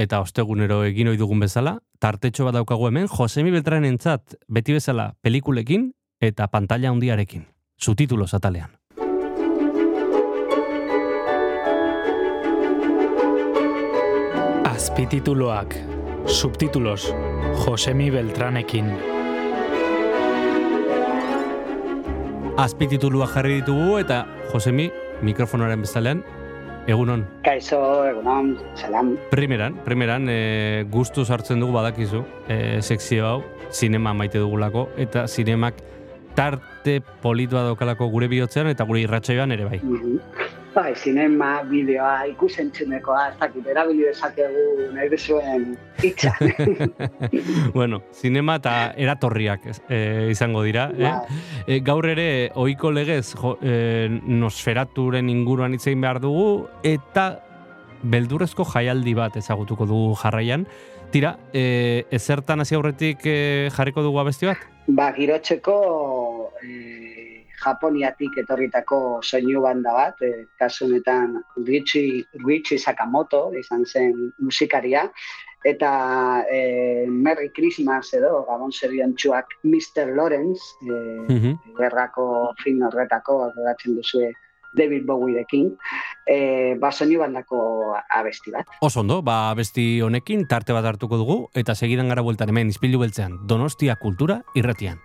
[0.00, 5.10] eta ostegunero egin ohi dugun bezala, tartetxo bat daukagu hemen, Josemi Beltran entzat, beti bezala,
[5.20, 7.44] pelikulekin eta pantalla handiarekin.
[7.76, 8.72] Subtitulos atalean.
[14.72, 15.76] Azpitituloak,
[16.24, 17.10] subtitulos,
[17.66, 19.11] Josemi Beltranekin.
[22.60, 24.90] Azpititulua jarri ditugu eta Josemi,
[25.24, 26.18] mikrofonaren bezalean,
[26.90, 27.22] egunon.
[27.46, 29.14] Kaixo, egunon, salam.
[29.30, 32.20] Primeran, primeran, e, guztuz hartzen dugu badakizu,
[32.52, 33.38] e, sekzio hau,
[33.70, 35.80] sinema maite dugulako, eta sinemak
[36.36, 39.80] tarte politua daukalako gure bihotzean eta gure irratsaioan ere bai.
[39.82, 40.18] Mhm.
[40.72, 45.66] Bai, sinema, bideoa, ikusentzunekoa, ez dakit, erabili dezakegu nahi duzuen
[46.00, 46.32] hitza.
[47.76, 50.00] bueno, sinema eta eratorriak e,
[50.32, 50.88] izango dira.
[50.96, 51.04] Eh?
[51.04, 51.42] Bai.
[51.66, 56.48] E, gaur ere, ohiko legez, jo, e, nosferaturen inguruan hitz egin behar dugu,
[56.82, 57.28] eta
[58.02, 60.64] beldurrezko jaialdi bat ezagutuko dugu jarraian.
[61.12, 63.40] Tira, e, ezertan hasi aurretik e,
[63.76, 64.68] jarriko dugu abesti bat?
[64.86, 67.21] ba, girotzeko e,
[67.62, 75.06] Japoniatik etorritako soinu banda bat, e, kasu honetan Richie, Richie Sakamoto izan zen musikaria,
[75.64, 80.10] eta e, Merry Christmas edo Gabon Seriontsuak Mr.
[80.16, 80.94] Lawrence, e,
[81.28, 81.76] Mhm.
[81.78, 84.32] gerrako film horretako, goratzen duzue
[84.74, 85.76] David Bowierekin,
[86.26, 88.66] e, ba, soinu bandako abesti bat.
[88.80, 92.98] Oso ondo, ba abesti honekin tarte bat hartuko dugu, eta segidan gara bueltan hemen izpilu
[92.98, 94.98] beltzean, Donostia Kultura irratian.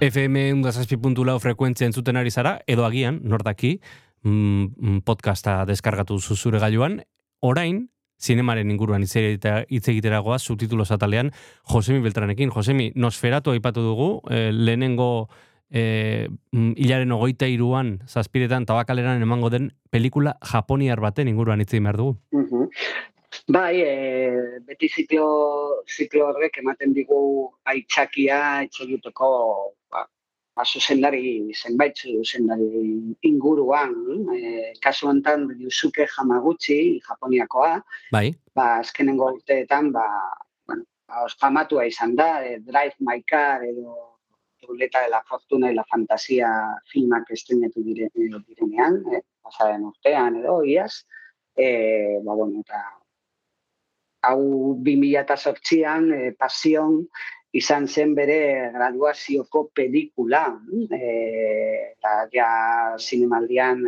[0.00, 3.78] FM undazazpi puntu lau frekuentzia entzuten ari zara, edo agian, nordaki,
[4.22, 7.00] mm, mm, podcasta deskargatu zuzure gailuan,
[7.40, 7.86] orain,
[8.20, 11.30] zinemaren inguruan hitz egitera- hitz egiteragoa subtitulos atalean
[11.64, 12.50] Josemi Beltranekin.
[12.50, 15.28] Josemi, Nosferatu aipatu dugu, eh, lehenengo
[15.70, 21.82] eh, mm, hilaren ogoita iruan, zazpiretan, tabakaleran emango den pelikula japoniar baten inguruan hitz egin
[21.84, 22.18] behar dugu.
[22.30, 22.68] Mhm.
[23.48, 25.26] Bai, e, beti ziklo,
[25.86, 27.18] ziklo horrek ematen digu
[27.70, 29.28] aitzakia egiteko
[29.92, 30.02] ba,
[30.56, 33.94] ba, zuzendari, zenbait zuzendari inguruan.
[34.34, 37.78] E, kasu honetan, Yusuke Hamaguchi, Japoniakoa,
[38.10, 40.08] Bai, ba, azkenengo urteetan, ba,
[40.66, 44.18] bueno, ba, famatua izan da, e, Drive My Car edo
[44.66, 46.50] Ruleta de la Fortuna y la Fantasia
[46.90, 51.04] filmak estrenatu dire, direnean, e, pasaren urtean edo, iaz,
[51.54, 53.05] e, ba, bueno, eta
[54.28, 57.00] hau 2008an e, pasion
[57.56, 60.44] izan zen bere graduazioko pelikula,
[60.92, 61.12] e,
[61.94, 62.50] eta ja
[62.98, 63.86] zinemaldian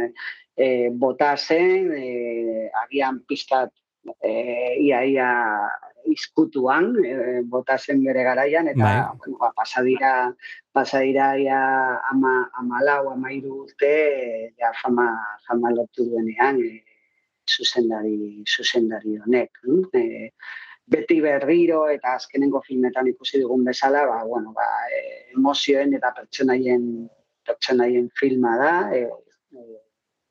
[0.57, 3.70] e, bota zen, e, agian pizkat
[4.24, 4.32] e,
[4.86, 5.28] ia ia
[6.09, 7.14] izkutuan, e,
[7.45, 8.97] bota zen bere garaian, eta Bai.
[9.18, 10.12] bueno, ba, pasadira,
[10.72, 11.61] pasadira ia
[12.11, 15.11] ama, amalau, amairu urte, e, ja fama,
[15.47, 16.88] fama lortu duenean, e,
[17.49, 19.61] zuzendari, zuzendari honek.
[19.94, 20.32] E,
[20.88, 25.03] beti berriro eta azkenengo filmetan ikusi dugun bezala, ba, bueno, ba, e,
[25.36, 26.84] emozioen eta pertsonaien,
[27.46, 29.66] pertsonaien filma da, e, e,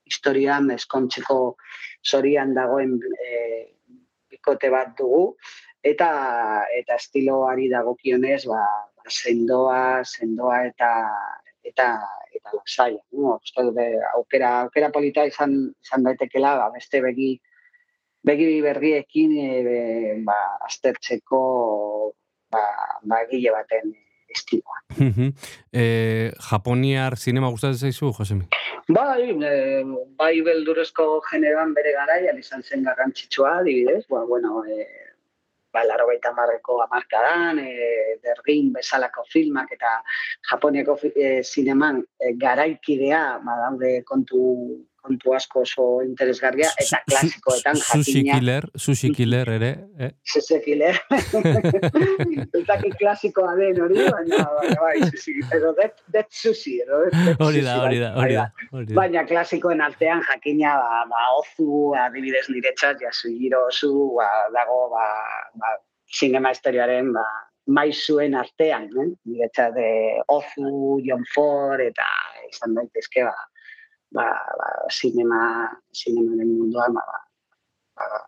[0.08, 1.40] historian eskontzeko
[2.06, 2.98] zorian dagoen
[3.28, 3.40] e,
[4.32, 5.24] bikote bat dugu,
[5.84, 6.10] eta
[6.80, 8.64] eta estiloari dagokionez, ba,
[8.98, 10.92] ba, sendoa, sendoa eta
[11.72, 11.90] eta
[12.38, 13.38] eta lasaia, no?
[13.42, 17.36] Uste eh, aukera aukera polita izan izan daitekela, ba, beste begi
[18.28, 19.48] begi berriekin e,
[20.28, 20.38] ba,
[20.68, 21.42] aztertzeko
[22.52, 22.64] ba,
[23.04, 23.96] ba, egile baten
[24.28, 24.82] estiloa.
[25.78, 28.48] Eh, Japoniar zinema gustatzen zaizu, Josemi?
[28.92, 29.84] Bai, e,
[30.20, 34.88] bai beldurezko generoan bere garaian izan zen garrantzitsua, adibidez, ba, bueno, e,
[35.78, 39.94] ba, laro baita marreko amarkadan, e, dergin bezalako filmak eta
[40.50, 44.44] Japoniako e, zineman e, garaikidea, ba, daude kontu,
[45.04, 48.38] kontu asko oso interesgarria, eta klasikoetan jakina.
[48.38, 49.70] Killer, Sushi Killer ere,
[50.00, 50.10] eh?
[50.34, 51.00] Zeze killer.
[52.58, 57.18] Ez dakit klasikoa den hori, baina, baina bai, sushi, edo dead, dead sushi, edo dead,
[57.18, 58.70] dead Hori da, hori da, bai, hori bai, da.
[58.78, 59.00] hori da.
[59.02, 65.06] Baina klasikoen artean jakina ba, ba ozu, adibidez niretzat, Yasuhiro Ozu, ba, dago ba,
[65.62, 65.76] ba,
[66.20, 67.26] sinema historiaren ba,
[67.68, 69.10] maizuen artean, eh?
[69.28, 72.08] niretzat eh, ozu, John Ford, eta
[72.50, 73.36] izan daitezke ba,
[74.12, 74.28] ba,
[74.60, 78.20] ba, sinema, sinemaren munduan ba, ba, ba,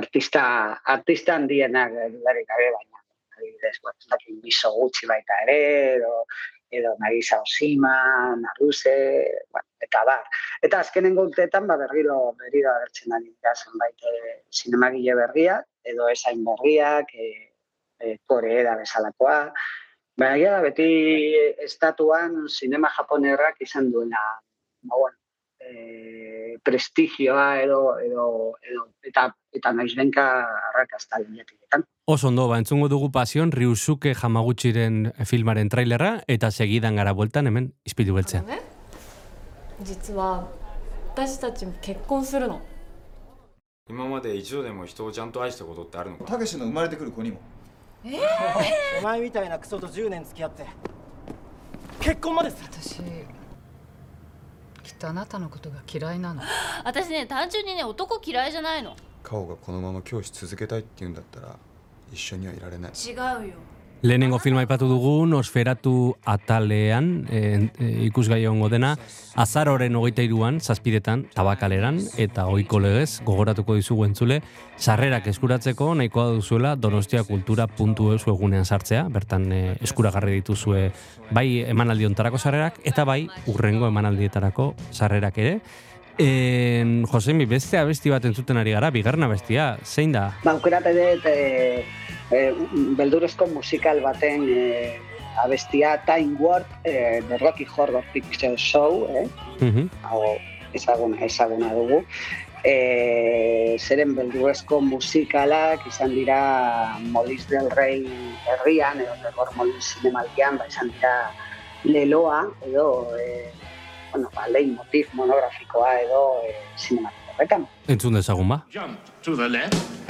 [0.00, 0.44] artista,
[0.84, 3.02] artista handienak larik gabe, baina
[3.36, 5.60] adibidez, ba, ez dakit biso gutxi baita ere,
[5.98, 6.24] edo,
[6.70, 8.96] edo Nagisa Osima, Naruse,
[9.50, 10.24] bueno, eta bar.
[10.62, 16.44] Eta azkenengo urteetan ba berriro berriro agertzen ari dira zenbait eh, zinemagile berriak edo esain
[16.44, 17.28] berriak, e,
[17.98, 19.38] e, kore da bezalakoa.
[20.20, 20.86] Baina da, beti
[21.64, 24.20] estatuan sinema japonerrak izan duena,
[24.82, 25.16] ba, bueno,
[25.60, 28.26] e, prestigioa edo, edo,
[28.62, 30.26] edo eta, eta naizbenka
[30.72, 31.84] arrakazta lehiatiketan.
[32.06, 37.72] Oso ondo, ba, entzungo dugu pasion Ryusuke Hamaguchiren filmaren trailerra eta segidan gara bueltan hemen
[37.84, 38.46] izpilu beltzean.
[38.46, 38.60] ね
[39.82, 40.46] 実は
[41.14, 42.60] 私たち結婚するの
[43.88, 47.40] 今まで一度でも人をちゃんと愛したことってあるのかたけしの生まれてくる子にも
[48.98, 50.66] お前みたいなクソと10年付き合って
[51.98, 53.00] 結婚までする私
[54.90, 56.42] きっとあなたのことが嫌いなの。
[56.84, 58.96] 私ね単純にね男嫌いじゃないの。
[59.22, 61.54] カオがこのまま教師続けたいって言うんだったら
[62.12, 62.92] 一緒にはいられない。
[62.92, 63.54] 違うよ
[64.02, 68.94] Lehenengo filma aipatu dugu Nosferatu atalean e, e, ikusgai egongo dena
[69.36, 74.40] azaroren hogeita iruan, zazpiretan, tabakaleran eta oiko legez gogoratuko dizugu entzule
[74.78, 80.88] sarrerak eskuratzeko nahikoa duzuela donostiakultura.eus egunean sartzea, bertan e, eskuragarri dituzue
[81.30, 85.58] bai emanaldi ontarako sarrerak eta bai urrengo emanaldietarako sarrerak ere.
[86.16, 90.30] E, Josemi, beste abesti bat entzuten ari gara, bigarna bestia, zein da?
[90.40, 91.84] Ba, aukerate dut e,
[92.30, 92.52] e,
[92.98, 94.98] beldurezko musikal baten e,
[95.42, 99.28] abestia Time Warp, e, The Rocky Horror Picture Show, eh?
[99.60, 99.90] Mhm.
[100.02, 100.38] hau
[100.72, 102.04] ezaguna, ezaguna dugu.
[102.64, 108.04] E, zeren beldurezko musikalak izan dira Molins del Rey
[108.46, 111.30] herrian, edo Gregor Molins zinemaldian, ba, izan dira
[111.84, 113.48] leloa, edo e,
[114.12, 117.66] bueno, ba, leitmotiv monografikoa edo e, zinematiko horretan.
[117.88, 118.62] Entzun dezagun ba?
[118.68, 120.09] Jump to the left.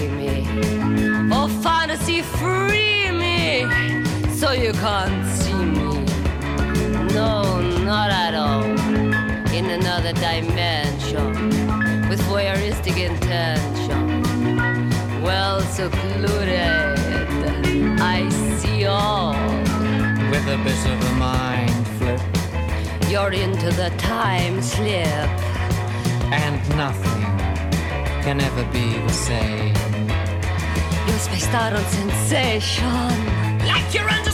[4.51, 6.03] So you can't see me.
[7.13, 8.65] No, not at all.
[9.57, 11.31] In another dimension.
[12.09, 14.01] With voyeuristic intention.
[15.23, 16.59] Well secluded.
[18.01, 18.27] I
[18.59, 19.31] see all.
[20.31, 22.21] With a bit of a mind flip
[23.09, 25.31] You're into the time slip.
[26.43, 27.23] and nothing
[28.25, 29.75] can ever be the same.
[31.07, 33.30] You're spaced out on sensation.
[33.93, 34.31] You're under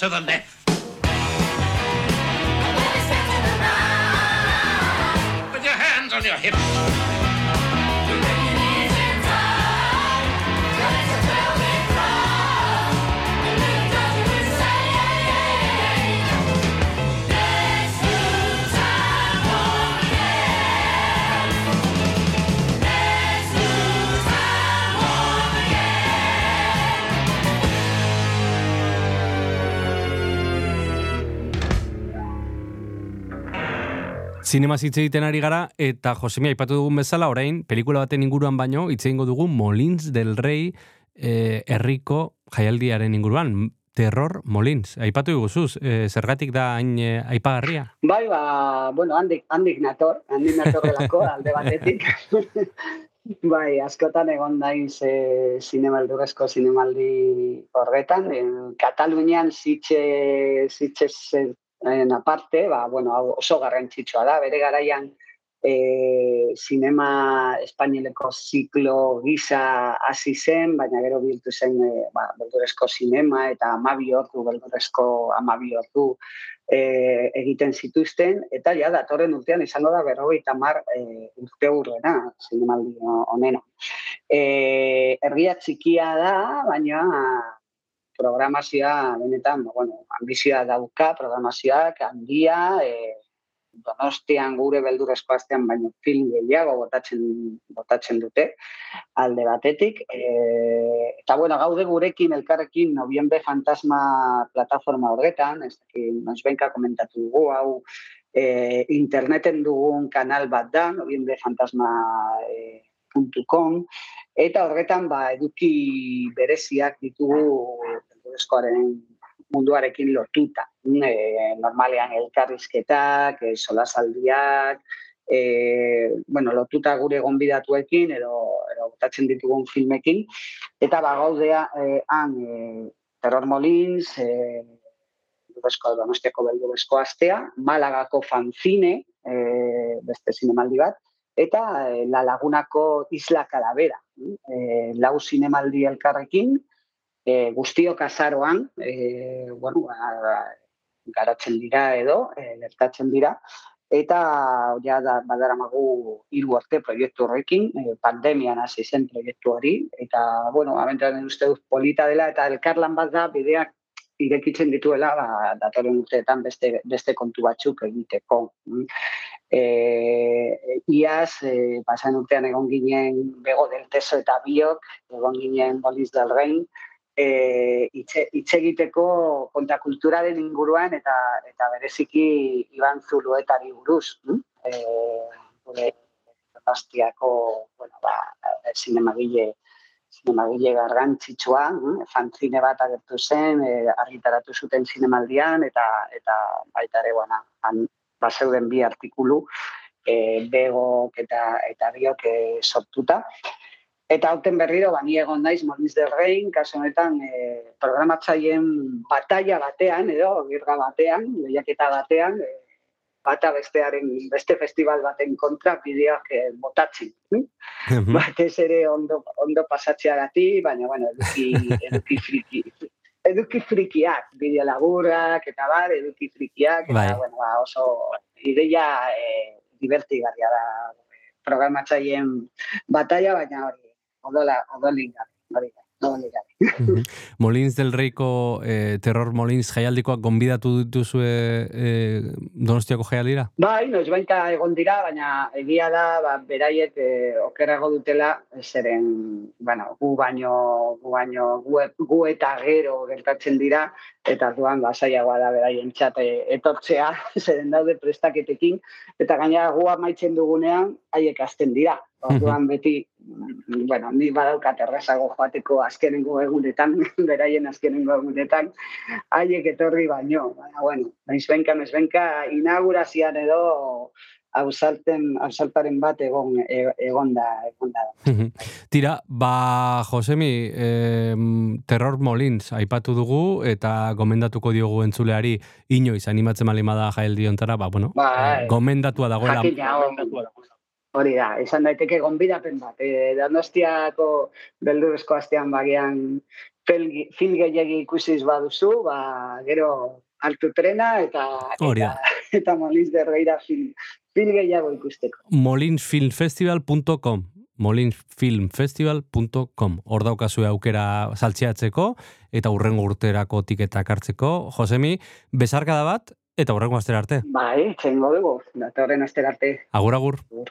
[0.00, 0.66] to the left.
[5.62, 7.09] Your hands on your hips.
[34.50, 38.88] Zinema hitz egiten ari gara, eta Josemi aipatu dugun bezala, orain, pelikula baten inguruan baino,
[38.90, 40.72] hitz egingo dugu Molins del Rey
[41.14, 43.70] eh, herriko jaialdiaren inguruan.
[43.94, 44.96] Terror Molins.
[44.98, 47.84] Aipatu diguzuz, eh, zergatik da hain eh, aipagarria?
[48.02, 52.06] Bai, ba, bueno, handik, handik nator, handik natorrelako alde batetik.
[53.54, 55.14] bai, askotan egon naiz e,
[55.60, 57.10] zinemaldurezko zinemaldi
[57.78, 58.30] horretan.
[58.34, 60.00] En, Katalunian zitxe,
[60.70, 61.10] zitxe
[61.82, 65.10] zen aparte, ba, bueno, oso garrantzitsua da, bere garaian
[65.62, 73.48] e, sinema espainoleko ziklo gisa hasi zen, baina gero biltu zen e, ba, beldurezko sinema
[73.50, 75.04] eta amabi ordu, beldurezko
[75.36, 76.06] amabi ordu
[76.70, 82.14] e, egiten zituzten, eta ja, datorren urtean izango da berrogeita mar e, urte urrena,
[82.48, 82.96] zinemaldi
[83.34, 83.62] honena.
[84.28, 86.36] E, ergia txikia da,
[86.68, 87.04] baina
[88.20, 93.16] programazioa benetan, ba, bueno, ambizioa dauka, programazioak handia, e,
[93.72, 97.20] Donostian gure beldurrezko astean baino film gehiago botatzen
[97.76, 98.44] botatzen dute
[99.22, 100.18] alde batetik e,
[101.22, 104.00] eta bueno gaude gurekin elkarrekin Noviembre Fantasma
[104.54, 107.68] plataforma horretan ez dakit noizbenka komentatu dugu hau
[108.34, 108.42] e,
[108.98, 113.70] interneten dugun kanal bat da noviembrefantasma.com
[114.46, 115.72] eta horretan ba eduki
[116.36, 117.42] bereziak ditugu
[118.40, 119.06] beldurrezkoaren
[119.52, 120.68] munduarekin lotuta.
[120.84, 124.80] E, normalean elkarrizketak, e, solasaldiak,
[125.26, 130.24] e, bueno, lotuta gure gonbidatuekin edo, edo botatzen ditugun filmekin.
[130.80, 134.62] Eta ba, gaudea e, han e, Terror Molins, e,
[135.50, 139.34] Beldurrezko, Donostiako Beldurrezko astea, Malagako fanzine, e,
[140.06, 140.96] beste zinemaldi bat,
[141.36, 143.98] eta e, La Lagunako Isla Calavera.
[144.20, 146.54] E, lau zinemaldi elkarrekin,
[147.30, 150.44] e, guztiok azaroan, e, bueno, ba,
[151.16, 153.34] garatzen dira edo, e, gertatzen dira,
[153.90, 154.20] eta
[154.84, 155.82] ja da, badaramagu
[156.36, 159.74] hiru arte proiektu horrekin, e, pandemian hasi zen proiektu hori,
[160.06, 160.22] eta,
[160.54, 163.74] bueno, abentuaren uste dut polita dela, eta elkarlan bat da, bideak
[164.20, 168.40] irekitzen dituela, ba, datorren urteetan beste, beste kontu batzuk egiteko.
[169.50, 169.62] E,
[170.92, 173.16] iaz, e, pasan urtean egon ginen
[173.46, 176.60] bego del teso eta biok, egon ginen boliz del rein,
[177.16, 179.04] e, hitz egiteko
[179.54, 181.16] kontakulturaren inguruan eta
[181.48, 182.26] eta bereziki
[182.76, 184.18] Iban Zuluetari buruz.
[184.26, 184.40] hm?
[184.64, 185.90] E,
[186.66, 188.14] Bastiako, bueno, ba,
[188.76, 189.54] zinemagile
[190.10, 192.06] zinemagile garrantzitsua, hm?
[192.12, 193.72] fanzine bat agertu zen, e,
[194.04, 195.86] argitaratu zuten zinemaldian eta
[196.16, 196.36] eta
[196.74, 197.86] baita ere bueno, han
[198.20, 199.40] bazeuden bi artikulu
[200.06, 203.22] e, begok eta, eta biok e, sortuta.
[204.10, 208.64] Eta hauten berriro, bani egon naiz, Molins del Rein, kasu honetan, e, programatzaileen
[209.10, 212.48] batalla batean, edo, girga batean, lehiaketa batean, e,
[213.22, 217.12] bata bestearen, beste festival baten kontra bideoak e, botatzen.
[217.30, 217.44] hm?
[218.16, 221.52] Batez ere ondo, ondo pasatzeagati, baina, bueno, eduki,
[221.90, 222.64] eduki friki,
[223.30, 227.14] eduki frikiak, bideo laburrak, eta bar, eduki frikiak, eta, Bai.
[227.20, 227.86] bueno, ba, oso
[228.42, 229.30] ideia e,
[229.78, 230.64] divertigarria da
[231.46, 232.34] programatzaileen
[232.88, 233.89] batalla, baina hori,
[234.80, 235.30] dominicana,
[236.00, 236.49] dominicana.
[237.38, 241.30] Molins del Reiko eh, Terror Molins jaialdikoak gonbidatu dituzue
[241.72, 242.20] eh,
[242.52, 243.46] Donostiako jaialdira?
[243.60, 247.08] Bai, noiz baita egon dira, baina egia da, ba, beraiek e,
[247.40, 249.06] okerrago dutela, zeren,
[249.58, 250.52] bueno, gu baino,
[251.00, 251.80] gu baino, gu,
[252.12, 253.86] gu eta gero gertatzen dira,
[254.28, 257.10] eta orduan ba, zailagoa da beraien txate etortzea,
[257.46, 258.78] zeren daude prestaketekin,
[259.18, 261.96] eta gainera gu amaitzen dugunean, haiek hasten dira.
[262.20, 262.98] Orduan beti,
[263.88, 266.98] bueno, ni badaukat errazago joateko azkenengo egunetan,
[267.30, 268.72] beraien azkenengo egunetan,
[269.30, 270.50] haiek etorri baino.
[270.58, 272.26] Baina, bueno, noizbenka, noizbenka,
[272.58, 273.62] inaugurazioan edo
[274.52, 278.02] hausalten, hausaltaren bat egon, e- egon da, egon da.
[278.90, 281.36] Tira, ba, Josemi, eh,
[281.86, 285.56] Terror Molins aipatu dugu eta gomendatuko diogu entzuleari
[285.88, 288.64] inoiz animatzen malimada jaialdi ontara, ba, bueno, Bai.
[288.64, 289.62] eh, gomendatua dagoela.
[289.62, 289.94] Jakina,
[291.12, 292.94] hori da, izan daiteke gonbidapen bat.
[293.02, 294.50] E, Donostiako
[294.84, 296.40] beldurrezko astean bagian
[296.86, 299.16] film gehiagi ikusiz baduzu, ba,
[299.66, 299.88] gero
[300.42, 301.46] hartu trena eta
[301.84, 302.14] Hori da.
[302.52, 303.92] eta Molins de Reira film,
[304.34, 305.38] film gehiago ikusteko.
[305.50, 307.44] molinsfilmfestival.com
[307.80, 312.14] molinsfilmfestival.com Hor daukazue aukera saltzeatzeko
[312.52, 314.70] eta urrengo urterako tiketak hartzeko.
[314.76, 315.18] Josemi,
[315.52, 317.40] bezarkada bat eta urrengo astera arte.
[317.54, 319.68] Bai, txengo dugu, datorren astera arte.
[319.96, 320.36] Agur, agur.
[320.50, 320.70] Someone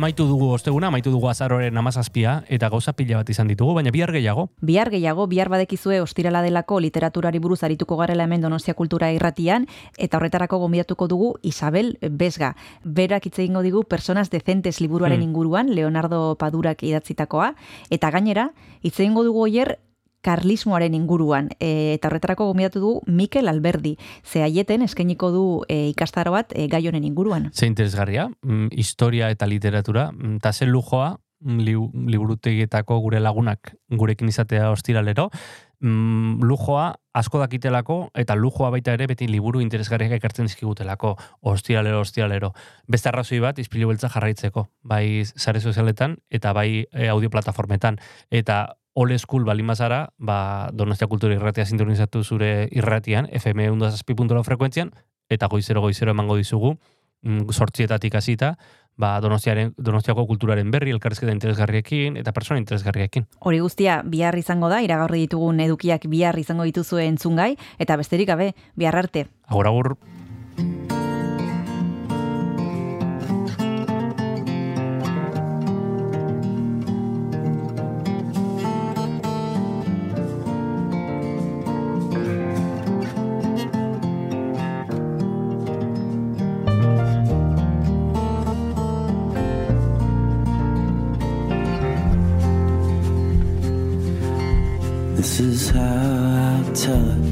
[0.00, 4.08] Amaitu dugu osteguna, amaitu dugu azaroren amazazpia, eta gauza pila bat izan ditugu, baina bihar
[4.14, 4.46] gehiago.
[4.64, 9.66] Bihar gehiago, bihar badekizue ostirala delako literaturari buruz arituko garela hemen Donostia Kultura irratian,
[9.98, 12.54] eta horretarako gombidatuko dugu Isabel Besga.
[12.82, 15.28] Berak hitz egingo digu Personas Decentes liburuaren Hmm.
[15.28, 17.54] inguruan, Leonardo Padurak idatzitakoa,
[17.90, 18.52] eta gainera,
[18.82, 19.78] hitz egingo dugu oier
[20.20, 21.50] karlismoaren inguruan.
[21.58, 23.96] E, eta horretarako gombidatu dugu Mikel Alberdi.
[24.24, 27.50] Ze aieten eskainiko du e, ikastaro bat e, gai honen inguruan.
[27.52, 31.58] Ze interesgarria, mm, historia eta literatura, mm, eta zen lujoa, mm,
[32.12, 35.30] liburutegietako gure lagunak gurekin izatea ostiralero,
[35.80, 42.52] lujoa asko dakitelako, eta lujoa baita ere beti liburu interesgarriak ekartzen dizkigutelako, ostiralero, ostiralero.
[42.86, 47.98] Beste arrazoi bat, izpilu beltza jarraitzeko, bai sare sozialetan, eta bai e, audioplatformetan.
[48.30, 54.92] Eta old school balin bazara, ba, Donostia Kultura irratia sintonizatu zure irratian, FM 107.lau frekuentzian,
[55.30, 56.76] eta goizero goizero emango dizugu,
[57.22, 58.56] mm, sortzietatik hasita,
[59.00, 63.26] ba, Donostiaren, Donostiako kulturaren berri, elkarrizketa interesgarriekin, eta persona interesgarriekin.
[63.40, 68.52] Hori guztia bihar izango da, iragarri ditugun edukiak bihar izango dituzue entzungai, eta besterik gabe,
[68.76, 69.26] bihar arte.
[69.48, 69.94] Agur, agur.
[95.40, 97.29] Is how I tell it.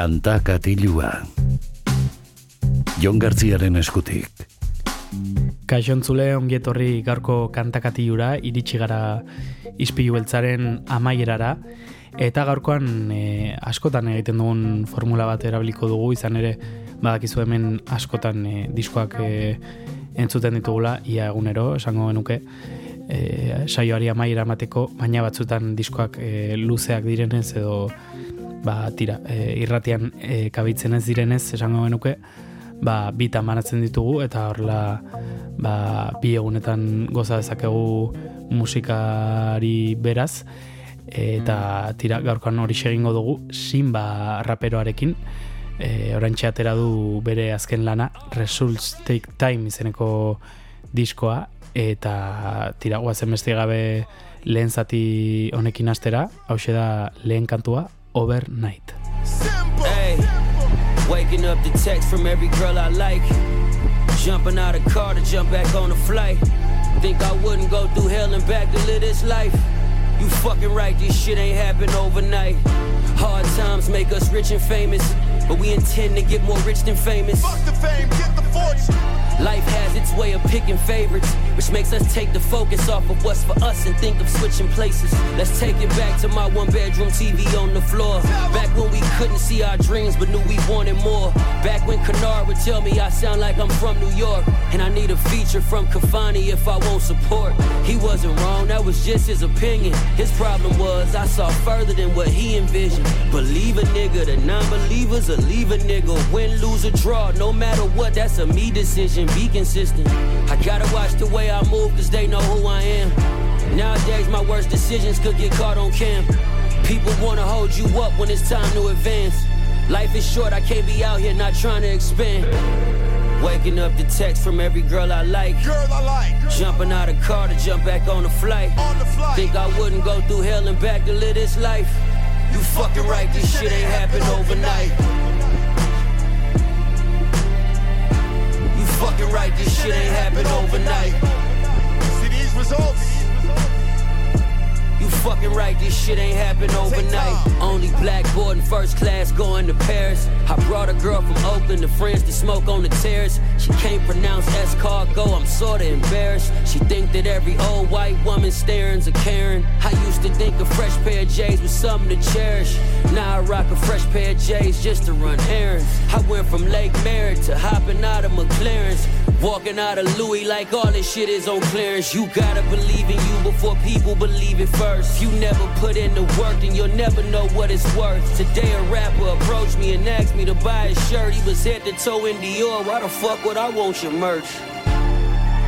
[0.00, 1.10] Kanta katilua.
[3.02, 4.46] Jon Gartziaren eskutik.
[5.68, 9.20] Kaixontzule ongietorri gaurko kantakatiura iritsi gara
[9.76, 11.50] ispilu beltzaren amaierara
[12.16, 13.20] eta gaurkoan e,
[13.60, 16.54] askotan egiten dugun formula bat erabiliko dugu izan ere
[17.02, 19.32] badakizu hemen askotan e, diskoak e,
[20.16, 22.40] entzuten ditugula ia egunero esango genuke
[23.10, 27.90] e, saioari amaiera emateko baina batzutan diskoak e, luzeak direnez edo
[28.64, 32.16] ba, tira, e, irratian e, kabitzen ez direnez esango genuke
[32.80, 34.80] ba, bita manatzen ditugu eta horrela
[35.60, 35.74] ba,
[36.22, 38.12] bi egunetan goza dezakegu
[38.50, 40.44] musikari beraz.
[41.10, 45.14] Eta tira gaurkoan hori egingo dugu Simba raperoarekin.
[45.80, 50.38] E, orantxe atera du bere azken lana Results Take Time izeneko
[50.92, 51.46] diskoa.
[51.74, 54.06] Eta tira guazen beste gabe
[54.44, 58.92] lehen zati honekin astera hau da lehen kantua Overnight
[59.78, 60.18] Hey,
[61.08, 63.22] waking up the text from every girl I like.
[64.18, 66.38] Jumping out of car to jump back on a flight.
[67.00, 69.54] Think I wouldn't go through hell and back to live this life.
[70.18, 72.56] You fucking right, this shit ain't happen overnight.
[73.16, 75.02] Hard times make us rich and famous,
[75.50, 77.42] but we intend to get more rich than famous.
[77.42, 78.94] Fuck the fame, get the fortune.
[79.42, 83.24] Life has its way of picking favorites, which makes us take the focus off of
[83.24, 85.12] what's for us and think of switching places.
[85.38, 88.20] Let's take it back to my one bedroom TV on the floor.
[88.52, 91.32] Back when we couldn't see our dreams but knew we wanted more.
[91.64, 94.44] Back when Kennard would tell me I sound like I'm from New York.
[94.72, 97.54] And I need a feature from Kafani if I won't support.
[97.84, 99.94] He wasn't wrong, that was just his opinion.
[100.16, 103.08] His problem was I saw further than what he envisioned.
[103.30, 106.32] Believe a nigga, the non-believers will leave a nigga.
[106.32, 109.26] Win, lose, or draw, no matter what, that's a me decision.
[109.28, 110.08] Be consistent.
[110.50, 113.76] I gotta watch the way I move, cause they know who I am.
[113.76, 116.24] Nowadays, my worst decisions could get caught on cam.
[116.84, 119.34] People wanna hold you up when it's time to advance.
[119.88, 122.44] Life is short, I can't be out here not trying to expand.
[123.44, 125.62] Waking up the text from every girl I like.
[125.64, 126.50] Girl I like.
[126.50, 128.76] Jumping out of car to jump back on the flight.
[128.76, 129.36] On the flight.
[129.36, 131.90] Think I wouldn't go through hell and back to live this life.
[132.52, 135.29] You fucking right, this shit ain't happen overnight.
[139.00, 141.14] Fucking right, this shit ain't happen overnight.
[142.20, 143.24] See these results?
[145.00, 147.62] You fucking right, this shit ain't happen overnight.
[147.62, 150.28] Only black board in first class going to Paris.
[150.48, 153.40] I brought a girl from Oakland to France to smoke on the terrace.
[153.60, 156.50] She can't pronounce escargot, I'm sorta embarrassed.
[156.66, 159.66] She think that every old white woman staring's a Karen.
[159.82, 162.78] I used to think a fresh pair of J's was something to cherish.
[163.12, 165.86] Now I rock a fresh pair of J's just to run errands.
[166.10, 169.06] I went from Lake Merritt to hopping out of McLaren's.
[169.42, 172.14] Walking out of Louis like all this shit is on clearance.
[172.14, 175.22] You gotta believe in you before people believe it first.
[175.22, 178.36] You never put in the work, then you'll never know what it's worth.
[178.36, 181.32] Today a rapper approached me and asked me to buy his shirt.
[181.32, 182.84] He was head to toe in Dior.
[182.84, 184.48] Why the fuck would I want your merch?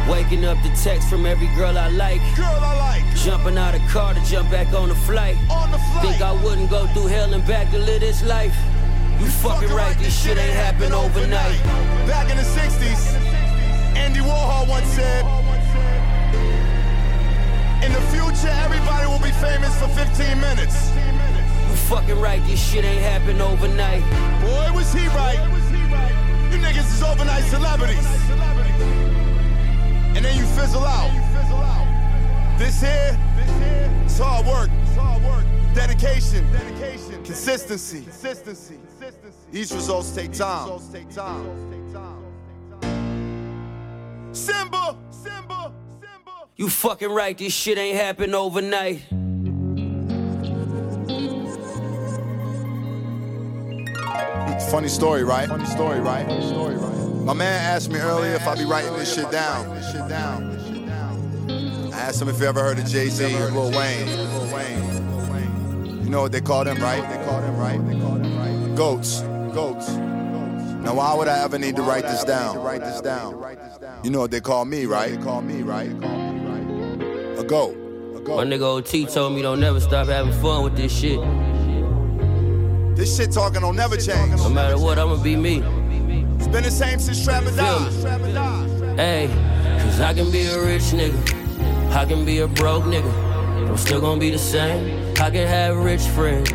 [0.09, 2.21] Waking up the text from every girl I like.
[2.37, 3.17] Girl I like.
[3.17, 5.37] Jumping out of car to jump back on the flight.
[5.51, 6.07] On the flight.
[6.07, 8.55] Think I wouldn't go through hell and back to live this life.
[9.19, 11.61] You fucking right, this shit ain't happen overnight.
[12.07, 13.17] Back in the 60s,
[13.97, 15.25] Andy Warhol once said,
[17.83, 20.93] In the future, everybody will be famous for 15 minutes.
[21.69, 24.05] You fucking right, this shit ain't happen overnight.
[24.41, 25.62] Boy, was he right.
[26.53, 28.07] You niggas is overnight celebrities.
[30.15, 31.11] And then you fizzle out.
[32.59, 33.19] This here,
[34.05, 34.69] it's hard work.
[35.75, 36.47] Dedication.
[37.25, 38.05] Consistency.
[39.51, 40.79] These results take time.
[44.33, 44.99] Symba!
[45.11, 45.73] Symba!
[46.57, 49.01] You fucking right, this shit ain't happen overnight.
[54.71, 55.49] Funny story, right?
[55.49, 56.27] Funny story, right?
[56.43, 57.25] Story, right?
[57.25, 59.71] My man asked me earlier if I'd be writing this shit down.
[61.93, 64.09] I asked him if he ever heard of Jay Z and Lil Wayne.
[66.03, 67.03] You know what they call them, right?
[67.09, 67.87] They call them, right?
[67.87, 68.77] They call them, right?
[68.77, 69.21] Goats.
[69.55, 69.89] Goats.
[69.91, 72.59] Now, why would I ever need to write this down?
[72.59, 73.41] Write this down.
[74.03, 75.13] You know what they call me, right?
[75.17, 75.91] They call me, right?
[77.39, 77.77] A goat.
[78.27, 81.21] My nigga OT told me don't never stop having fun with this shit.
[83.03, 84.31] This shit talking don't never change.
[84.37, 85.57] No matter what, I'ma be me.
[86.37, 87.91] It's been the same since Trapper died.
[88.97, 89.27] Hey,
[89.83, 91.93] cause I can be a rich nigga.
[91.93, 93.13] I can be a broke nigga.
[93.69, 95.13] I'm still gonna be the same.
[95.21, 96.53] I can have rich friends.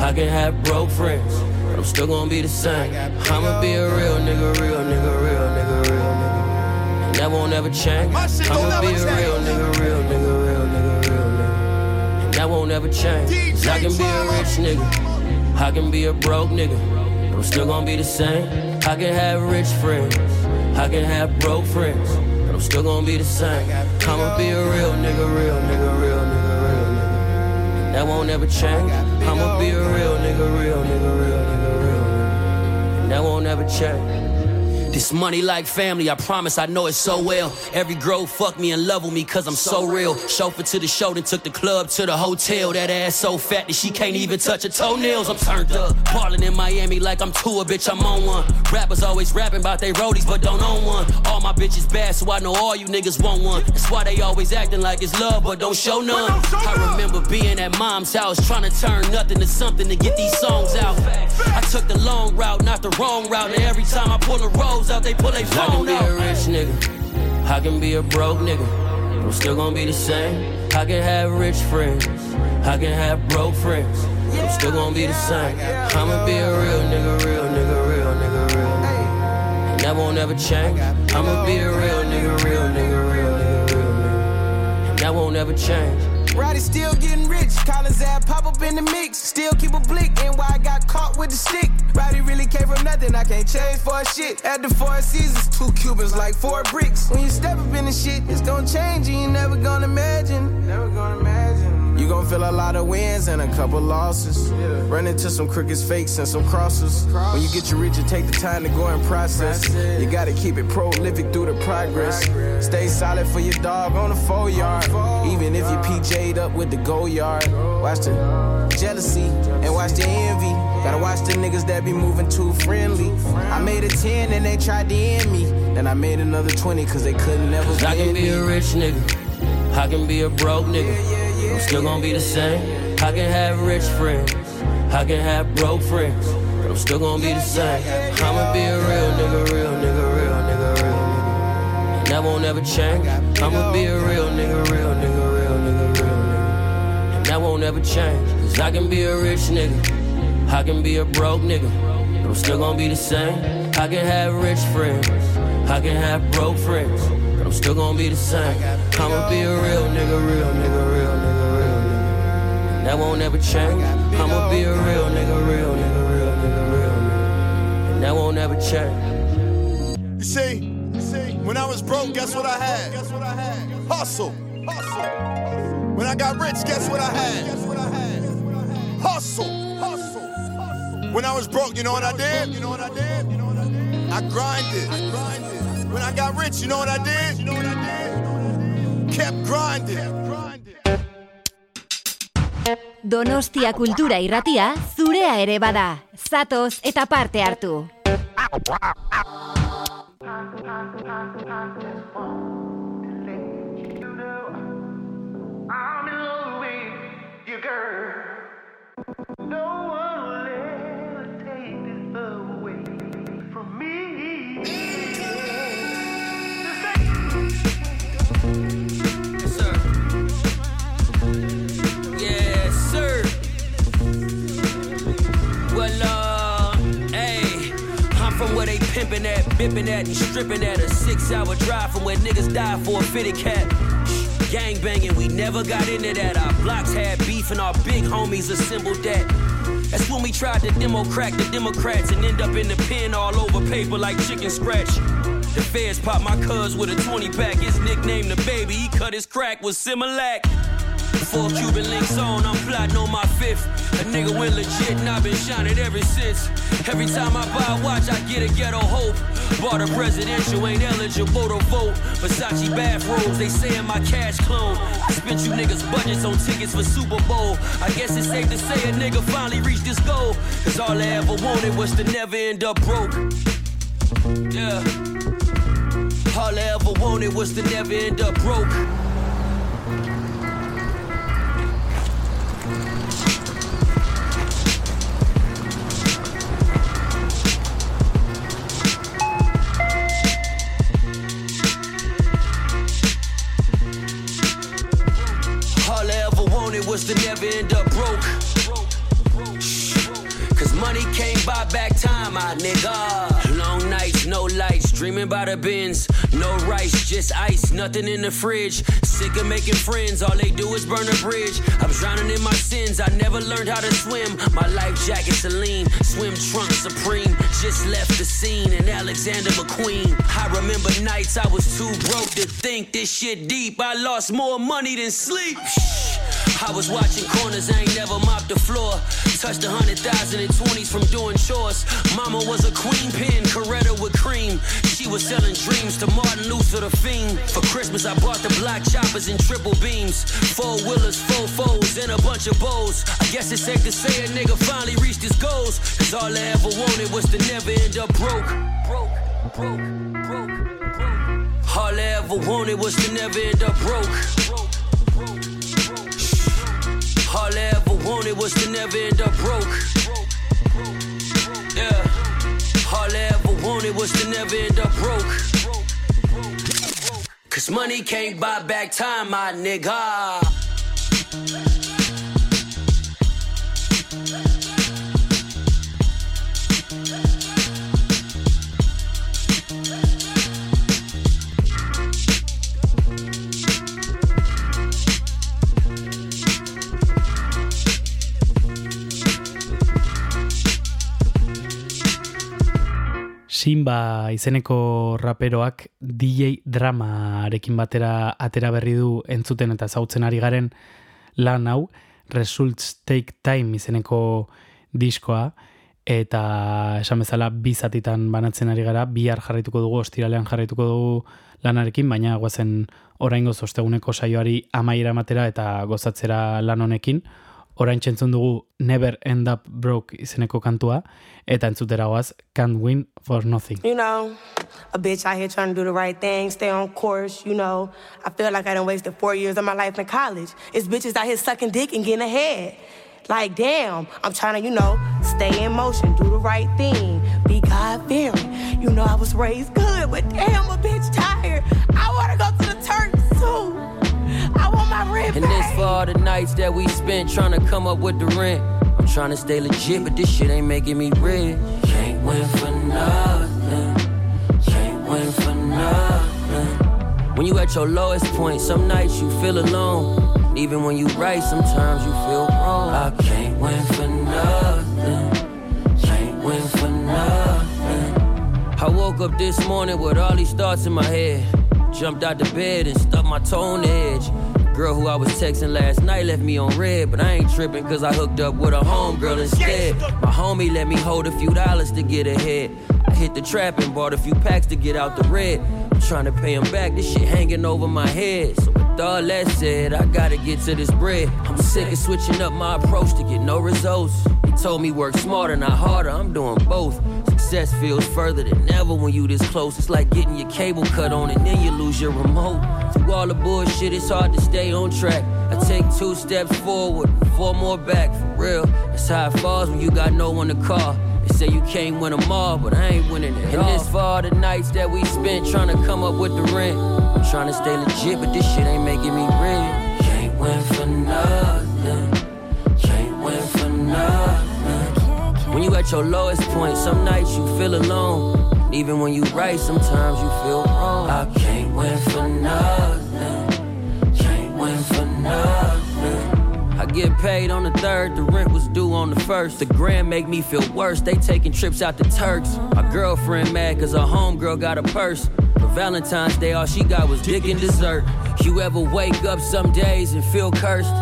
[0.00, 1.34] I can have broke friends.
[1.66, 2.94] But I'm still gonna be the same.
[3.30, 7.04] I'ma be a real nigga, real nigga, real nigga, real nigga.
[7.04, 8.14] And that won't ever change.
[8.14, 12.24] I'ma be a real nigga, real nigga, real nigga, real nigga.
[12.24, 13.28] And that won't ever change.
[13.52, 15.11] 'Cause I can be a rich nigga.
[15.56, 16.78] I can be a broke nigga.
[17.30, 18.48] but I'm still gonna be the same.
[18.86, 20.16] I can have rich friends,
[20.76, 22.08] I can have broke friends,
[22.46, 23.68] but I'm still gonna be the same.
[24.08, 27.92] I'ma be a real nigga, real nigga, real nigga, real nigga.
[27.92, 28.90] That won't ever change.
[29.22, 33.08] I'ma be a real nigga, real nigga, real nigga, real nigga.
[33.10, 34.31] That won't ever change.
[34.92, 37.50] This money like family, I promise I know it so well.
[37.72, 40.16] Every girl fuck me and love with me cause I'm so real.
[40.28, 42.72] Chauffeur to the show, then took the club to the hotel.
[42.74, 45.30] That ass so fat that she can't even touch her toenails.
[45.30, 45.96] I'm turned up.
[46.04, 48.44] Ballin' in Miami like I'm tour, bitch, I'm on one.
[48.70, 51.06] Rappers always rapping about they roadies, but don't own one.
[51.26, 53.62] All my bitches bad, so I know all you niggas want one.
[53.64, 56.30] That's why they always acting like it's love, but don't show none.
[56.52, 60.36] I remember being at mom's house, trying to turn nothing to something to get these
[60.38, 60.98] songs out.
[61.46, 63.52] I took the long route, not the wrong route.
[63.52, 64.48] And every time I pull a
[64.82, 66.08] rose out, they pull a I can be out.
[66.08, 67.48] a rich nigga.
[67.48, 68.66] I can be a broke nigga.
[69.22, 70.34] I'm still gonna be the same.
[70.74, 72.06] I can have rich friends.
[72.64, 74.04] I can have broke friends.
[74.38, 75.56] I'm still gonna be the same.
[75.98, 79.72] I'ma be a real nigga, real nigga, real nigga, real nigga.
[79.72, 80.80] And that won't ever change.
[81.14, 84.90] I'ma be a real nigga, real nigga, real nigga, real nigga.
[84.90, 86.12] And that won't ever change.
[86.34, 87.54] Roddy still getting rich.
[87.66, 89.18] Collins ad pop up in the mix.
[89.18, 90.12] Still keep a blick.
[90.24, 91.70] And why I got caught with the stick.
[91.94, 92.51] Roddy really came from nothing.
[93.22, 94.44] I can't change for a shit.
[94.44, 97.08] At the four seasons, two Cubans like four bricks.
[97.08, 99.06] When you step up in the shit, it's gonna change.
[99.06, 100.66] And you never gonna imagine.
[100.66, 101.96] Never gonna imagine.
[101.96, 104.50] You gon' feel a lot of wins and a couple losses.
[104.90, 107.06] Run into some crooked fakes and some crosses.
[107.32, 109.72] When you get your rich, you take the time to go and process.
[110.00, 112.24] You gotta keep it prolific through the progress.
[112.66, 114.86] Stay solid for your dog on the four yard.
[115.30, 117.46] Even if you PJ'd up with the go yard.
[117.80, 119.28] Watch the jealousy
[119.62, 120.71] and watch the envy.
[120.84, 123.10] Gotta watch the niggas that be moving too friendly.
[123.36, 125.44] I made a 10 and they tried to end me.
[125.74, 128.28] Then I made another 20 cause they couldn't never Cause I can be me.
[128.30, 129.00] a rich nigga.
[129.76, 130.94] I can be a broke nigga.
[131.54, 132.60] I'm still gonna be the same.
[133.00, 134.32] I can have rich friends.
[134.92, 136.26] I can have broke friends.
[136.32, 137.82] But I'm still gonna be the same.
[138.24, 141.98] I'ma be a real nigga, real nigga, real nigga, real nigga.
[141.98, 143.06] And that won't ever change.
[143.40, 147.16] I'ma be a real nigga, real nigga, real nigga, real nigga.
[147.16, 148.28] And that won't ever change.
[148.42, 150.01] Cause I can be a rich nigga.
[150.52, 151.70] I can be a broke nigga.
[152.20, 153.38] But I'm still gonna be the same.
[153.70, 155.08] I can have rich friends.
[155.70, 157.00] I can have broke friends.
[157.38, 158.54] But I'm still gonna be the same.
[159.00, 162.76] I'ma be a real nigga, real nigga, real nigga, real nigga.
[162.76, 163.82] And that won't ever change.
[164.20, 167.94] I'ma be a real nigga, real nigga, real nigga, real nigga.
[167.94, 169.98] And that won't ever change.
[170.18, 170.56] You see,
[170.92, 172.92] you see, when I was broke, guess what I had?
[172.92, 173.88] Guess what I had?
[173.88, 174.34] Hustle.
[174.68, 175.94] Hustle.
[175.96, 177.46] When I got rich, guess what I had?
[177.46, 179.00] Guess what I had?
[179.00, 179.61] Hustle.
[181.12, 182.54] When I was broke, you know what I did?
[182.54, 183.30] You know what I did?
[183.30, 184.10] You know what I did?
[184.10, 184.88] I grinded.
[184.88, 185.92] I grinded.
[185.92, 187.38] When I got rich, you know what I did?
[187.38, 189.12] You know what I did?
[189.12, 190.22] Kept grinding.
[193.04, 195.98] Donostia kultura irratia zurea ere bada.
[196.16, 197.90] Zatoz eta parte hartu.
[205.74, 206.92] I'm in love with
[207.46, 208.14] you, girl.
[209.38, 210.11] No one
[229.02, 230.78] from where they pimpin' at, bippin' at, and strippin' at.
[230.78, 233.68] A six-hour drive from where niggas die for a fitted cat.
[234.50, 236.36] Gang banging, we never got into that.
[236.36, 239.28] Our blocks had beef, and our big homies assembled that.
[239.90, 243.14] That's when we tried to demo crack the Democrats and end up in the pen
[243.14, 244.94] all over paper like chicken scratch.
[245.54, 247.56] The feds popped my cuz with a 20 pack.
[247.56, 250.81] His nickname the baby, he cut his crack with Similac.
[251.32, 253.66] Four Cuban links on, I'm plotting on my fifth.
[254.00, 256.48] A nigga went legit and I've been shining ever since.
[256.88, 259.16] Every time I buy a watch, I get a ghetto hope.
[259.60, 261.94] Bought a presidential, ain't eligible to vote.
[262.20, 264.76] Versace bathrobes, they saying my cash clone.
[264.76, 267.56] I spent you niggas budgets on tickets for Super Bowl.
[267.80, 270.34] I guess it's safe to say a nigga finally reached his goal.
[270.64, 273.14] Cause all I ever wanted was to never end up broke.
[274.52, 274.82] Yeah.
[276.36, 279.11] All I ever wanted was to never end up broke.
[296.92, 298.20] Was to never end up broke.
[300.58, 303.56] Cause money can't buy back time, my nigga.
[303.56, 308.30] Long nights, no lights, Dreaming about the bins, no rice, just ice, nothing in the
[308.30, 308.84] fridge.
[309.04, 311.62] Sick of making friends, all they do is burn a bridge.
[311.80, 314.36] I'm drowning in my sins, I never learned how to swim.
[314.52, 317.34] My life jacket Celine, swim trunk Supreme.
[317.62, 320.12] Just left the scene in Alexander McQueen.
[320.36, 323.80] I remember nights I was too broke to think this shit deep.
[323.80, 325.56] I lost more money than sleep.
[326.64, 328.94] I was watching corners, I ain't never mopped the floor.
[329.42, 331.82] Touched a hundred thousand in twenties from doing chores.
[332.14, 334.60] Mama was a queen pin, Coretta with cream.
[334.86, 337.40] She was selling dreams to Martin Luther the fiend.
[337.50, 340.22] For Christmas, I bought the black choppers and triple beams.
[340.54, 343.02] Four wheelers, four foes, and a bunch of bows.
[343.18, 345.80] I guess it's safe to say a nigga finally reached his goals.
[345.98, 348.46] Cause all I ever wanted was to never end up broke.
[348.86, 349.10] Broke,
[349.58, 349.82] broke,
[350.22, 351.42] broke, broke.
[351.74, 354.06] All I ever wanted was to never end up broke.
[358.22, 359.74] Wanted was to never end up broke.
[361.74, 362.06] Yeah.
[362.94, 365.26] All I ever wanted was to never end up broke.
[367.50, 371.71] Cause money can't buy back time, my nigga.
[393.62, 400.72] Simba izeneko raperoak DJ dramarekin batera atera berri du entzuten eta zautzen ari garen
[401.38, 401.84] lan hau
[402.34, 404.48] Results Take Time izeneko
[404.90, 405.52] diskoa
[406.02, 406.42] eta
[407.04, 411.12] esan bezala bi zatitan banatzen ari gara, bihar jarraituko dugu, ostiralean jarraituko dugu
[411.62, 412.88] lanarekin, baina guazen
[413.22, 417.22] oraingo osteguneko saioari amaiera ematera eta gozatzera lan honekin.
[417.82, 421.00] Orain txentzun dugu Never End Up Broke izeneko kantua,
[421.50, 423.80] eta entzutera goaz Can't Win For Nothing.
[423.82, 424.36] You know,
[424.92, 427.90] a bitch out here trying to do the right thing, stay on course, you know.
[428.24, 430.50] I feel like I done wasted four years of my life in college.
[430.72, 432.76] It's bitches out here sucking dick and getting ahead.
[433.28, 437.60] Like, damn, I'm trying to, you know, stay in motion, do the right thing, be
[437.60, 438.80] God fearing.
[438.80, 441.64] You know, I was raised good, but damn, a bitch tired.
[441.96, 443.21] I want to go to the Turks
[445.22, 448.18] rent And this for all the nights that we spent trying to come up with
[448.18, 448.62] the rent.
[448.98, 451.56] I'm trying to stay legit, but this shit ain't making me rich.
[451.84, 453.94] Can't win for nothing.
[454.66, 457.36] Can't win for nothing.
[457.36, 460.56] When you at your lowest point, some nights you feel alone.
[460.56, 462.90] Even when you right, sometimes you feel wrong.
[462.90, 465.98] I can't win for nothing.
[466.02, 468.14] Can't win for nothing.
[468.78, 471.46] I woke up this morning with all these thoughts in my head.
[471.92, 474.28] Jumped out the bed and stuck my the edge.
[474.82, 477.84] Girl who I was texting last night left me on red, but I ain't tripping
[477.84, 479.96] cause I hooked up with a homegirl instead.
[480.20, 482.76] My homie let me hold a few dollars to get ahead.
[483.12, 485.60] I hit the trap and bought a few packs to get out the red.
[485.60, 488.58] I'm trying to pay him back, this shit hanging over my head.
[488.58, 491.28] So with all that said, I gotta get to this bread.
[491.44, 494.14] I'm sick of switching up my approach to get no results.
[494.46, 496.94] He told me work smarter, not harder, I'm doing both.
[497.28, 499.78] Success feels further than ever when you this close.
[499.78, 502.62] It's like getting your cable cut on and then you lose your remote.
[502.94, 505.22] Through all the bullshit, it's hard to stay on track.
[505.50, 508.64] I take two steps forward, four more back, for real.
[508.64, 510.96] That's how it falls when you got no one to call.
[511.22, 513.54] They say you can't win them all, but I ain't winning it.
[513.54, 516.42] And this for all the nights that we spent trying to come up with the
[516.54, 516.78] rent.
[516.78, 520.02] I'm trying to stay legit, but this shit ain't making me rich.
[520.06, 522.10] Can't win for nothing.
[522.78, 525.52] Can't win for nothing.
[525.52, 528.72] When you at your lowest point, some nights you feel alone.
[528.72, 531.10] Even when you right, sometimes you feel wrong.
[531.10, 534.14] I can't win for nothing.
[534.16, 536.31] Can't win for nothing.
[536.78, 539.58] I get paid on the third, the rent was due on the first.
[539.58, 542.56] The grand make me feel worse, they taking trips out to Turks.
[542.74, 545.28] My girlfriend mad cause her homegirl got a purse.
[545.54, 548.04] For Valentine's Day, all she got was dick and dessert.
[548.42, 550.92] You ever wake up some days and feel cursed?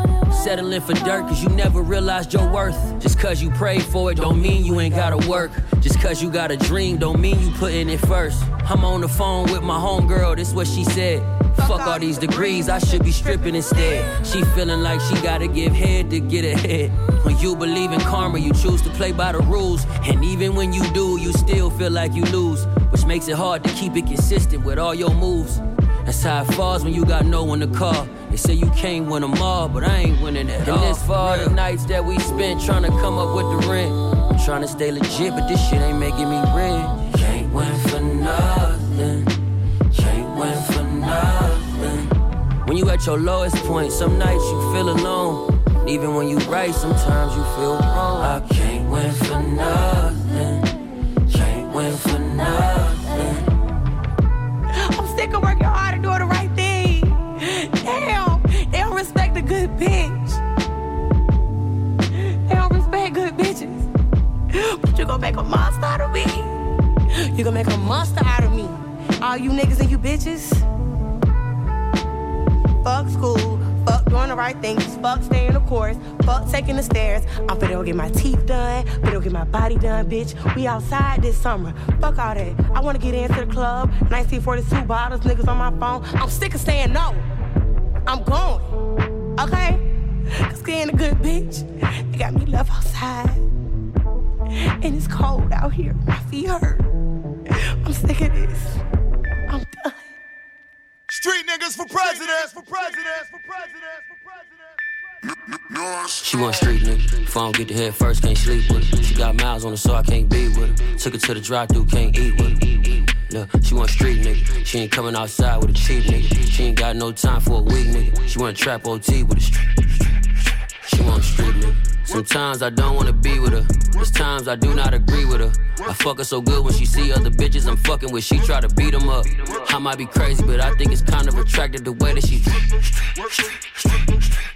[0.44, 3.00] Settling for dirt cause you never realized your worth.
[3.00, 5.50] Just cause you prayed for it don't mean you ain't gotta work.
[5.80, 8.42] Just cause you got a dream don't mean you putting it first.
[8.64, 11.39] I'm on the phone with my homegirl, this what she said.
[11.68, 14.26] Fuck all these degrees, I should be stripping instead.
[14.26, 16.90] She feeling like she gotta give head to get ahead.
[17.24, 19.86] When you believe in karma, you choose to play by the rules.
[20.02, 22.66] And even when you do, you still feel like you lose.
[22.90, 25.60] Which makes it hard to keep it consistent with all your moves.
[26.04, 28.08] That's how it falls when you got no one to call.
[28.30, 30.78] They say you can't win them all, but I ain't winning at all.
[30.78, 33.68] And this for all the nights that we spent trying to come up with the
[33.68, 33.92] rent.
[33.92, 37.20] I'm trying to stay legit, but this shit ain't making me rich.
[37.20, 38.79] Can't win for nothing.
[42.90, 43.92] at your lowest point.
[43.92, 45.62] Some nights you feel alone.
[45.88, 48.20] Even when you write, sometimes you feel wrong.
[48.22, 51.28] I can't win for nothing.
[51.30, 53.36] Can't win for nothing.
[54.98, 57.00] I'm sick of working hard and doing the right thing.
[57.84, 58.42] Damn,
[58.72, 60.30] they don't respect a good bitch.
[62.48, 64.80] They don't respect good bitches.
[64.80, 66.26] But you gonna make a monster out of me.
[67.36, 68.68] You gonna make a monster out of me.
[69.22, 70.79] All you niggas and you bitches.
[72.84, 73.58] Fuck school.
[73.86, 74.84] Fuck doing the right things.
[74.96, 75.96] Fuck staying the course.
[76.24, 77.24] Fuck taking the stairs.
[77.48, 78.86] I'm finna go get my teeth done.
[78.86, 80.34] Finna go get my body done, bitch.
[80.54, 81.74] We outside this summer.
[82.00, 82.54] Fuck all that.
[82.74, 83.90] I wanna get into the club.
[84.10, 86.04] 1942 bottles, niggas on my phone.
[86.20, 87.14] I'm sick of saying no.
[88.06, 89.38] I'm going.
[89.38, 89.78] Okay?
[90.38, 91.64] Cause being a good bitch,
[92.12, 93.28] you got me left outside.
[94.82, 95.94] And it's cold out here.
[96.06, 96.80] My feet hurt.
[97.84, 98.76] I'm sick of this.
[99.48, 99.99] I'm done.
[101.20, 106.08] Street niggas for president, for president, for president, for president.
[106.08, 107.24] She want street nigga.
[107.24, 109.02] If I don't get the head first, can't sleep with her.
[109.02, 110.96] She got miles on her, so I can't be with her.
[110.96, 113.06] Took her to the drive through can't eat with her.
[113.32, 114.64] Look, she want street nigga.
[114.64, 116.50] She ain't coming outside with a cheap nigga.
[116.50, 118.26] She ain't got no time for a weak nigga.
[118.26, 120.09] She want trap OT with a street.
[120.90, 122.06] She want street nigga.
[122.06, 123.64] Sometimes I don't wanna be with her.
[123.92, 125.52] There's times I do not agree with her.
[125.88, 128.24] I fuck her so good when she see other bitches I'm fucking with.
[128.24, 129.24] She try to beat them up.
[129.68, 132.42] I might be crazy, but I think it's kind of attractive the way that she.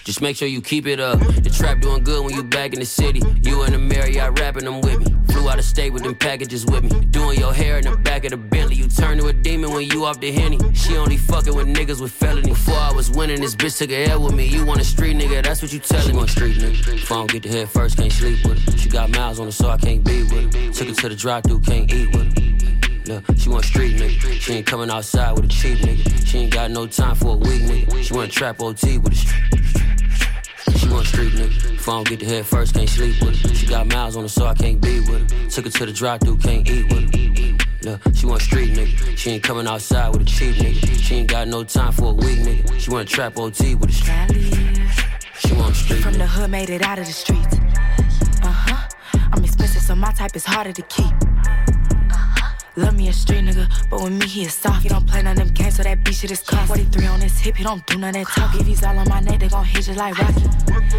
[0.05, 1.19] Just make sure you keep it up.
[1.19, 3.23] The trap doing good when you back in the city.
[3.43, 5.07] You and the Marriott rapping them with me.
[5.33, 6.91] Flew out of state with them packages with me.
[7.07, 8.77] Doing your hair in the back of the Bentley.
[8.77, 10.59] You turn to a demon when you off the henny.
[10.75, 12.51] She only fucking with niggas with felony.
[12.51, 14.47] Before I was winning, this bitch took a L with me.
[14.47, 16.24] You want a street nigga, that's what you telling me.
[16.25, 16.95] Want street nigga.
[16.95, 18.79] If I don't get the head first, can't sleep with her.
[18.79, 20.73] She got miles on her, so I can't be with her.
[20.73, 23.13] Took her to the drive through, can't eat with her.
[23.13, 24.33] Look, she want street nigga.
[24.41, 26.27] She ain't coming outside with a cheap nigga.
[26.27, 28.03] She ain't got no time for a weak nigga.
[28.03, 30.79] She want trap OT with a street.
[30.79, 31.75] She want street nigga.
[31.75, 33.55] If I don't get the head first, can't sleep with her.
[33.55, 35.51] She got miles on her, so I can't be with her.
[35.51, 37.91] Took her to the drive through, can't eat with her.
[37.91, 39.19] Look, she want street nigga.
[39.19, 41.03] She ain't coming outside with a cheap nigga.
[41.03, 42.81] She ain't got no time for a weak nigga.
[42.81, 45.14] She want trap OT with a street.
[45.47, 47.57] She want street From the hood, made it out of the streets.
[48.43, 48.89] Uh huh.
[49.33, 51.13] I'm expensive, so my type is harder to keep.
[52.77, 54.83] Love me a street nigga, but with me he is soft.
[54.83, 56.67] He don't play none of them games, so that beat shit is cost.
[56.67, 58.55] 43 on his hip, he don't do none of that talk.
[58.61, 60.43] If he's all on my neck, they gon' hit you like Rocky.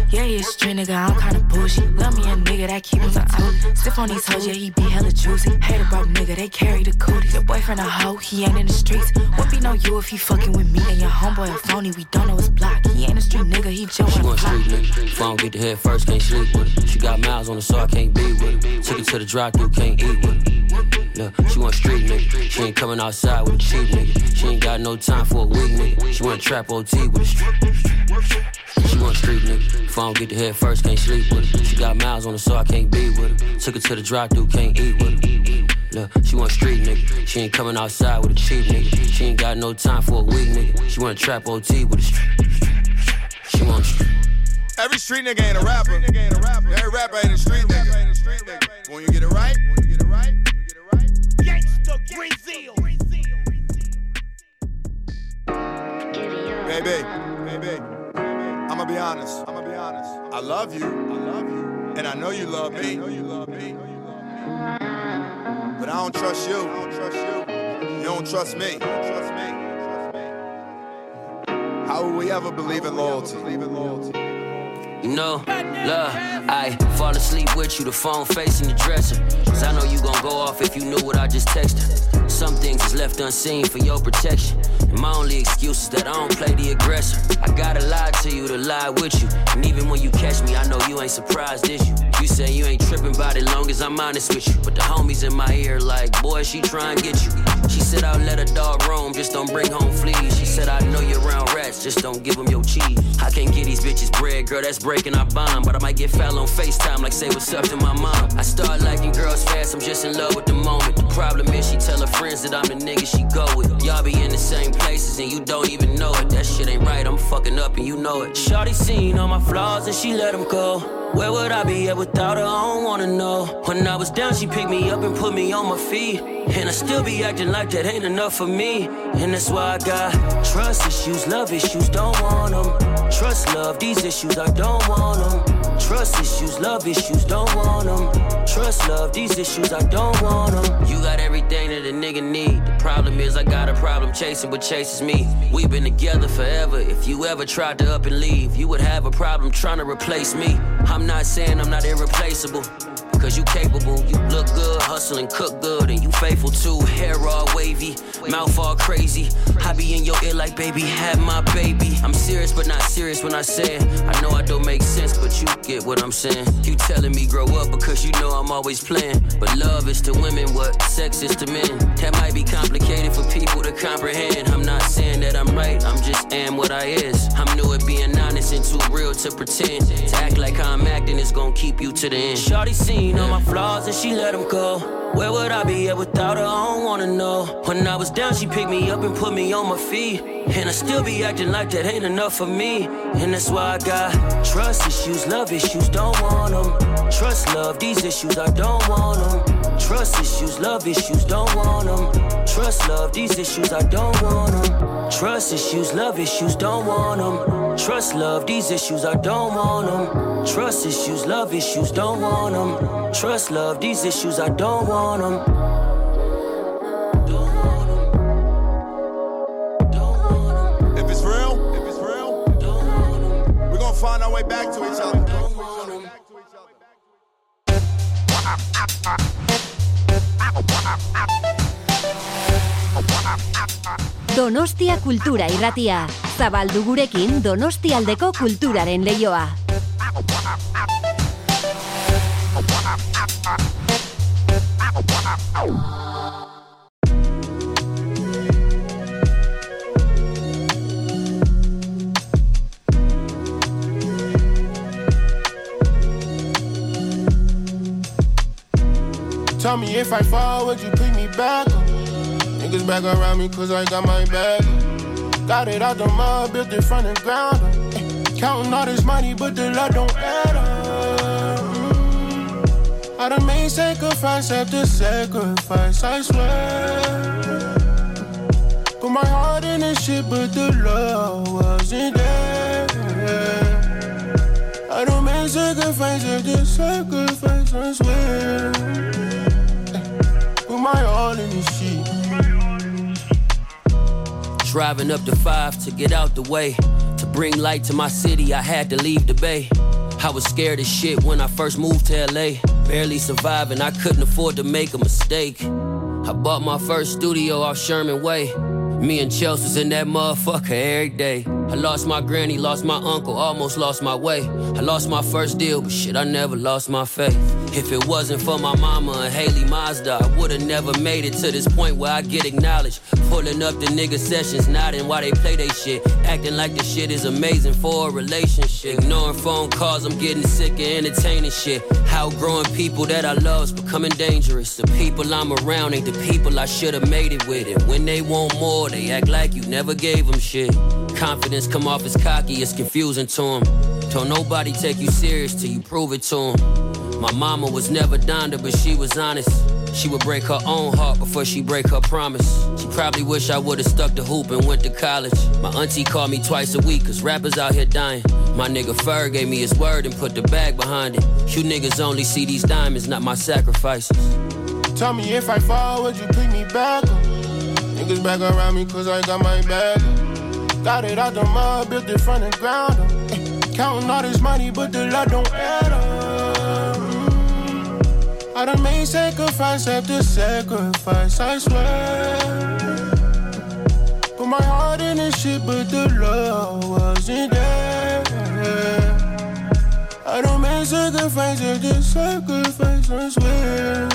[0.08, 1.94] Yeah, he a street nigga, I'm kinda bullshit.
[1.96, 3.74] Love me a nigga that keep him a toe.
[3.74, 5.50] Stiff on these hoes, yeah, he be hella juicy.
[5.60, 7.34] Hate a broke nigga, they carry the cooties.
[7.34, 9.12] Your boyfriend a hoe, he ain't in the streets.
[9.36, 10.80] What be no you if he fucking with me?
[10.88, 12.86] And your homeboy a phony, we don't know his block.
[12.86, 15.04] He ain't a street nigga, he just She want street nigga.
[15.04, 16.86] If I don't get the head first, can't sleep with her.
[16.86, 18.82] She got miles on her, so I can't be with her.
[18.82, 21.05] Took it to the drive through, can't eat with her.
[21.16, 22.42] She want street nigga.
[22.42, 24.36] She ain't coming outside with a cheap nigga.
[24.36, 26.12] She ain't got no time for a weak nigga.
[26.12, 27.54] She want trap OT with a street.
[28.86, 29.84] She want street nigga.
[29.84, 31.64] If I don't get the head first, can't sleep with her.
[31.64, 33.58] She got miles on her, so I can't be with her.
[33.58, 35.66] Took her to the drive through, can't eat with her.
[35.92, 37.26] Look, she want street nigga.
[37.26, 39.10] She ain't coming outside with a cheap nigga.
[39.10, 40.86] She ain't got no time for a weak nigga.
[40.90, 42.46] She want trap OT with a street.
[43.48, 44.10] She want street.
[44.76, 45.94] Every street nigga ain't a rapper.
[45.94, 48.90] Every rapper ain't a street nigga.
[48.90, 49.56] When you get it right,
[52.16, 52.74] Brazil.
[56.66, 57.02] baby,
[57.44, 57.82] baby.
[58.70, 59.44] I'ma be honest.
[59.46, 60.10] I'ma be honest.
[60.32, 60.86] I love you.
[60.86, 61.92] I love you.
[61.96, 62.92] And I know you love me.
[62.92, 63.76] I know you love me.
[65.78, 66.56] But I don't trust you.
[66.56, 67.98] I don't trust you.
[67.98, 68.78] You don't trust me.
[68.78, 69.48] Trust me.
[71.86, 73.36] How will we ever believe in loyalty?
[73.36, 74.25] believe in loyalty?
[75.02, 76.14] You know, love,
[76.48, 79.20] I fall asleep with you, the phone facing the dresser.
[79.44, 82.30] Cause I know you gon' go off if you knew what I just texted.
[82.30, 84.58] Some things is left unseen for your protection.
[84.80, 87.38] And my only excuse is that I don't play the aggressor.
[87.42, 89.28] I gotta lie to you to lie with you.
[89.54, 91.94] And even when you catch me, I know you ain't surprised, is you?
[92.20, 94.54] You say you ain't tripping about it long as I'm honest with you.
[94.64, 97.30] But the homies in my ear like, boy, she try and get you.
[97.68, 100.38] She said I'll let a dog roam, just don't bring home fleas.
[100.38, 102.98] She said I know you're around rats, just don't give them your cheese.
[103.20, 105.66] I can't get these bitches bread, girl, that's breaking our bond.
[105.66, 108.28] But I might get foul on FaceTime, like say what's up to my mom.
[108.38, 110.94] I start liking girls fast, I'm just in love with the moment.
[110.94, 113.82] The problem is she tell her friends that I'm the nigga she go with.
[113.82, 116.30] Y'all be in the same places and you don't even know it.
[116.30, 118.34] That shit ain't right, I'm fucking up and you know it.
[118.34, 121.05] Shawty seen all my flaws and she let them go.
[121.14, 122.42] Where would I be at without her?
[122.44, 123.62] I don't wanna know.
[123.64, 126.20] When I was down, she picked me up and put me on my feet.
[126.20, 128.86] And I still be acting like that ain't enough for me.
[128.86, 130.12] And that's why I got
[130.44, 133.10] trust issues, love issues, don't want them.
[133.10, 135.78] Trust love, these issues, I don't want them.
[135.78, 138.46] Trust issues, love issues, don't want them.
[138.46, 140.86] Trust love, these issues, I don't want them.
[140.86, 142.64] You got everything that a nigga need.
[142.64, 145.28] The problem is, I got a problem chasing what chases me.
[145.52, 146.78] We've been together forever.
[146.78, 149.84] If you ever tried to up and leave, you would have a problem trying to
[149.84, 150.58] replace me.
[150.96, 152.62] I'm not saying I'm not irreplaceable.
[153.20, 156.80] Cause you capable, you look good, hustle and cook good, and you faithful too.
[156.80, 157.96] Hair all wavy,
[158.30, 159.28] mouth all crazy.
[159.64, 161.98] I be in your ear like, baby, have my baby.
[162.02, 163.82] I'm serious, but not serious when I say it.
[164.02, 166.46] I know I don't make sense, but you get what I'm saying.
[166.62, 169.24] You telling me grow up because you know I'm always playing.
[169.40, 171.78] But love is to women what sex is to men.
[171.96, 174.48] That might be complicated for people to comprehend.
[174.48, 177.28] I'm not saying that I'm right, I'm just am what I is.
[177.34, 179.86] I'm new at being honest and too real to pretend.
[179.86, 182.38] To act like how I'm acting is gonna keep you to the end.
[182.38, 184.78] Shawty seen all my flaws and she let them go.
[185.14, 186.44] Where would I be at without her?
[186.44, 187.62] I don't wanna know.
[187.64, 190.20] When I was down, she picked me up and put me on my feet.
[190.20, 192.86] And I still be acting like that ain't enough for me.
[193.20, 194.12] And that's why I got
[194.44, 197.10] trust issues, love issues, don't want them.
[197.10, 199.78] Trust, love, these issues, I don't want them.
[199.80, 202.46] Trust issues, love issues, don't want them.
[202.46, 205.10] Trust, love, these issues, I don't want them.
[205.10, 207.65] Trust issues, love issues, don't want them.
[207.76, 210.46] Trust, love, these issues, I don't want them.
[210.46, 213.12] Trust issues, love issues, don't want them.
[213.12, 215.34] Trust, love, these issues, I don't want them.
[220.96, 222.44] If it's real, if it's real,
[223.70, 225.36] we're gonna find our way back to each other.
[234.36, 236.02] Donostia Kultura Irratia.
[236.36, 239.48] Zabaldu gurekin Donostialdeko kulturaren leioa.
[259.58, 261.85] Tell me if I fall, would you pick me back up?
[262.66, 264.60] Niggas back around me cause I got my bag.
[265.46, 267.60] Got it out the mud, built it from the ground.
[267.94, 271.60] Eh, Counting all this money, but the love don't add up.
[271.60, 273.20] Mm.
[273.20, 277.76] I done made sacrifice after sacrifice, I swear.
[279.00, 282.86] Put my heart in this shit, but the love wasn't there.
[284.90, 288.72] I don't make sacrifice after sacrifice, I swear.
[290.66, 291.75] Put my all in this shit.
[294.76, 296.72] Driving up the five to get out the way.
[297.16, 299.70] To bring light to my city, I had to leave the bay.
[300.22, 302.60] I was scared as shit when I first moved to LA.
[302.86, 305.64] Barely surviving, I couldn't afford to make a mistake.
[305.64, 308.54] I bought my first studio off Sherman Way.
[309.00, 311.46] Me and Chelsea was in that motherfucker every day.
[311.46, 314.42] I lost my granny, lost my uncle, almost lost my way.
[314.46, 317.65] I lost my first deal, but shit, I never lost my faith.
[317.76, 321.52] If it wasn't for my mama and Haley Mazda, I would've never made it to
[321.52, 323.00] this point where I get acknowledged.
[323.28, 326.00] Pulling up the nigga sessions, nodding while they play they shit.
[326.24, 328.98] Acting like the shit is amazing for a relationship.
[328.98, 331.82] Ignoring phone calls, I'm getting sick of entertaining shit.
[332.12, 334.78] Outgrowing people that I love's becoming dangerous.
[334.78, 337.68] The people I'm around ain't the people I should've made it with.
[337.68, 340.74] And when they want more, they act like you never gave them shit.
[341.14, 343.62] Confidence come off as cocky, it's confusing to them.
[344.12, 346.85] Don't nobody take you serious till you prove it to them.
[347.20, 349.48] My mama was never Donda, but she was honest.
[349.94, 352.46] She would break her own heart before she break her promise.
[352.78, 355.32] She probably wish I would've stuck to hoop and went to college.
[355.62, 358.22] My auntie called me twice a week, cause rappers out here dying.
[358.56, 361.22] My nigga Ferg gave me his word and put the bag behind it.
[361.56, 364.16] You niggas only see these diamonds, not my sacrifices.
[364.94, 367.04] Tell me if I fall, would you pick me back?
[367.96, 370.00] Niggas back around me cause I got my bag.
[370.84, 373.10] Got it out the mud, built it from the ground up.
[373.32, 376.45] Eh, Counting all this money, but the love don't add up.
[378.56, 382.38] I done made sacrifice after sacrifice, I swear.
[384.38, 388.22] Put my heart in this shit, but the love wasn't there.
[390.24, 394.08] I don't make sacrifice after sacrifice, I swear.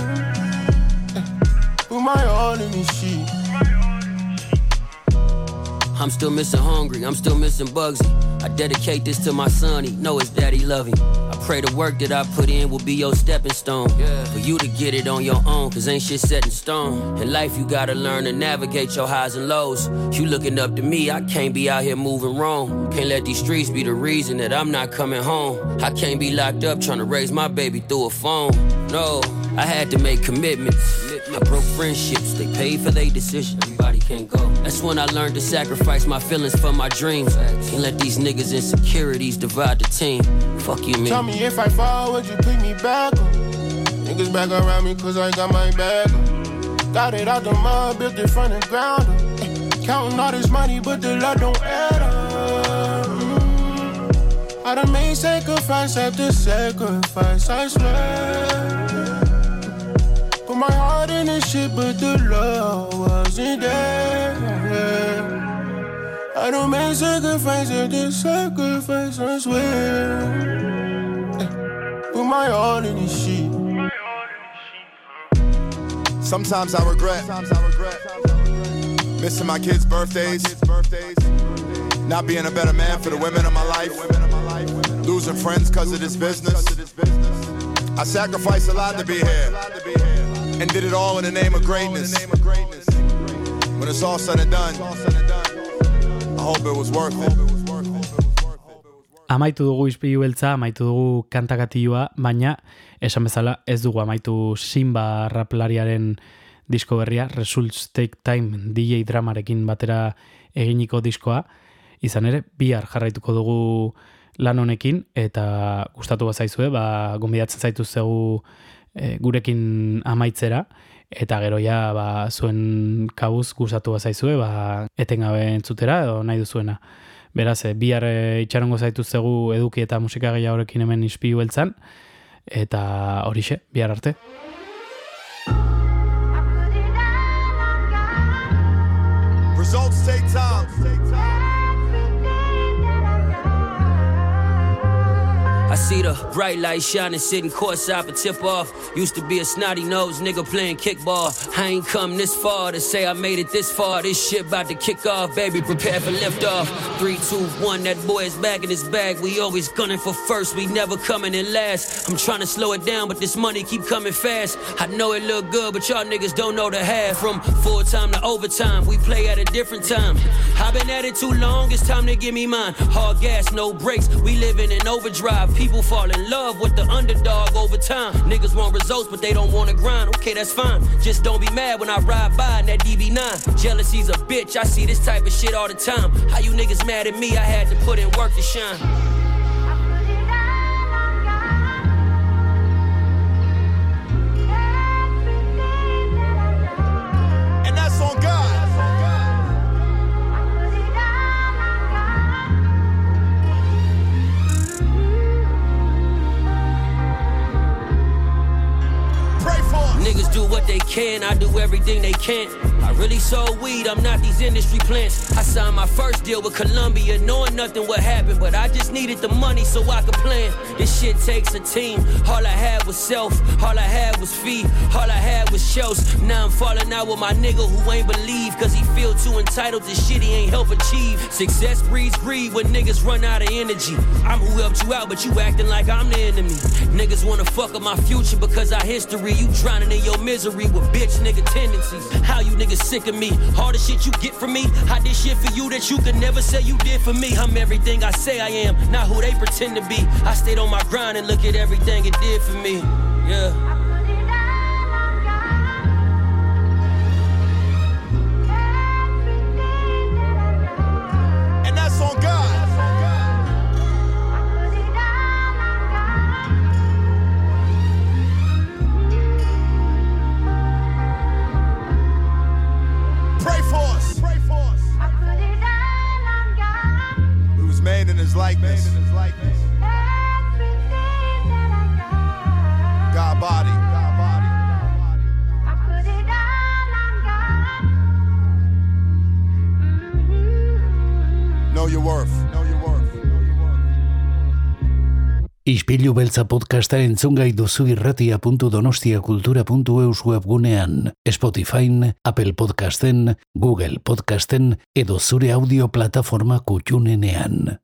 [1.88, 3.40] Put my heart in this shit.
[6.02, 8.10] I'm still missing hungry, I'm still missing Bugsy.
[8.41, 10.95] I dedicate this to my son, he know his daddy love him.
[10.99, 13.88] I pray the work that I put in will be your stepping stone.
[13.90, 17.22] For you to get it on your own, cause ain't shit set in stone.
[17.22, 19.90] In life, you gotta learn to navigate your highs and lows.
[20.18, 22.91] You looking up to me, I can't be out here moving wrong.
[22.91, 25.60] Can't let these streets be the reason that I'm not coming home.
[25.84, 28.53] I can't be locked up trying to raise my baby through a phone.
[28.88, 29.22] No,
[29.57, 31.11] I had to make commitments.
[31.30, 33.60] I broke friendships, they paid for their decision.
[33.64, 34.49] Everybody can't go.
[34.64, 37.36] That's when I learned to sacrifice my feelings for my dreams.
[37.36, 40.23] Can't let these niggas' insecurities divide the team.
[40.60, 41.06] Fuck you, man.
[41.06, 43.19] Tell me if I fall, would you pick me back up?
[44.07, 46.94] Niggas back around me cause I got my bag up.
[46.94, 49.41] Got it out the mud, built it from the ground up.
[49.41, 53.07] Eh, Counting all this money, but the love don't add up.
[54.65, 59.31] I done made sacrifice after sacrifice, I swear.
[60.61, 64.38] My heart in the shit, but the love wasn't there.
[66.38, 70.21] I don't make sacrifices, just sacrifice, I swear.
[72.13, 73.51] Put my all in this shit.
[76.23, 77.25] Sometimes I regret.
[79.19, 80.43] Missing my kids' birthdays.
[82.01, 83.95] Not being a better man for the women of my life.
[85.07, 86.67] Losing friends because of this business.
[87.97, 90.10] I sacrificed a lot to be here.
[90.61, 92.13] And did it all in the name of greatness.
[93.79, 94.75] When it's all said and done,
[96.38, 97.33] I hope it was worth it.
[99.27, 102.59] Amaitu dugu izpilu beltza, amaitu dugu kantakatilua, baina
[103.01, 106.19] esan bezala ez dugu amaitu Simba raplariaren
[106.69, 110.15] disko berria, Results Take Time DJ dramarekin batera
[110.53, 111.41] eginiko diskoa,
[112.05, 113.95] izan ere, bihar jarraituko dugu
[114.38, 118.43] lan honekin, eta gustatu bazaizue, ba, gombidatzen zaitu zegu
[118.95, 120.65] e, gurekin amaitzera,
[121.11, 126.80] eta gero ja ba, zuen kabuz gustatu bazaizue, ba, etengabe entzutera edo nahi duzuena.
[127.34, 131.76] Beraz, eh, bihar eh, itxarongo zaitu zegu eduki eta musika gehiagorekin hemen ispilu beltzan,
[132.45, 132.81] eta
[133.27, 134.15] horixe, bihar arte.
[145.91, 148.72] See the bright light shining, sitting courtside for tip off.
[148.95, 151.27] Used to be a snotty nose nigga playing kickball.
[151.57, 154.01] I ain't come this far to say I made it this far.
[154.01, 155.61] This shit about to kick off, baby.
[155.61, 156.68] Prepare for liftoff.
[156.97, 157.84] Three, two, one.
[157.84, 159.19] That boy is back in his bag.
[159.19, 160.55] We always gunning for first.
[160.55, 162.09] We never coming in last.
[162.09, 164.57] I'm trying to slow it down, but this money keep coming fast.
[164.80, 167.18] I know it look good, but y'all niggas don't know the half.
[167.18, 170.18] From full time to overtime, we play at a different time.
[170.57, 171.72] I've been at it too long.
[171.72, 172.73] It's time to give me mine.
[172.95, 174.07] Hard gas, no brakes.
[174.15, 175.53] We living in overdrive.
[175.55, 178.14] People fall in love with the underdog over time.
[178.30, 180.10] Niggas want results, but they don't want to grind.
[180.16, 180.82] Okay, that's fine.
[181.02, 183.62] Just don't be mad when I ride by in that DB9.
[183.62, 184.56] Jealousy's a bitch.
[184.56, 186.12] I see this type of shit all the time.
[186.30, 187.38] How you niggas mad at me?
[187.38, 188.80] I had to put in work to shine.
[197.66, 198.60] And that's on God.
[210.72, 212.49] They can, I do everything they can't.
[212.81, 215.35] I really sold weed, I'm not these industry plants.
[215.35, 219.18] I signed my first deal with Columbia, knowing nothing would happen, but I just needed
[219.18, 220.53] the money so I could plan.
[220.77, 221.99] This shit takes a team.
[222.26, 224.65] All I had was self, all I had was feet,
[224.95, 225.99] all I had was shows.
[226.22, 229.84] Now I'm falling out with my nigga who ain't believe, cause he feel too entitled
[229.84, 231.19] to shit he ain't help achieve.
[231.34, 233.95] Success breeds greed when niggas run out of energy.
[234.23, 236.56] I'm who helped you out, but you acting like I'm the enemy.
[236.95, 239.34] Niggas wanna fuck up my future because our history.
[239.34, 242.09] You drowning in your misery with bitch nigga tendencies.
[242.21, 243.31] How you niggas sick of me?
[243.57, 244.65] All the shit you get from me.
[244.89, 247.35] I did shit for you that you could never say you did for me.
[247.38, 250.05] I'm everything I say I am, not who they pretend to be.
[250.25, 252.77] I stayed on my grind and look at everything it did for me.
[253.27, 253.79] Yeah.
[261.65, 262.60] And that's on God.
[278.11, 278.83] In his likeness.
[283.13, 283.69] God body.
[283.69, 284.47] God body.
[291.73, 292.29] Know your worth.
[292.51, 293.07] Know your worth.
[295.65, 305.88] Ispilu beltza podcasta entzungai duzu irratia.donostiakultura.eus webgunean, Spotify, Apple Podcasten, Google Podcasten edo zure audio
[305.88, 307.79] plataforma kutxunenean.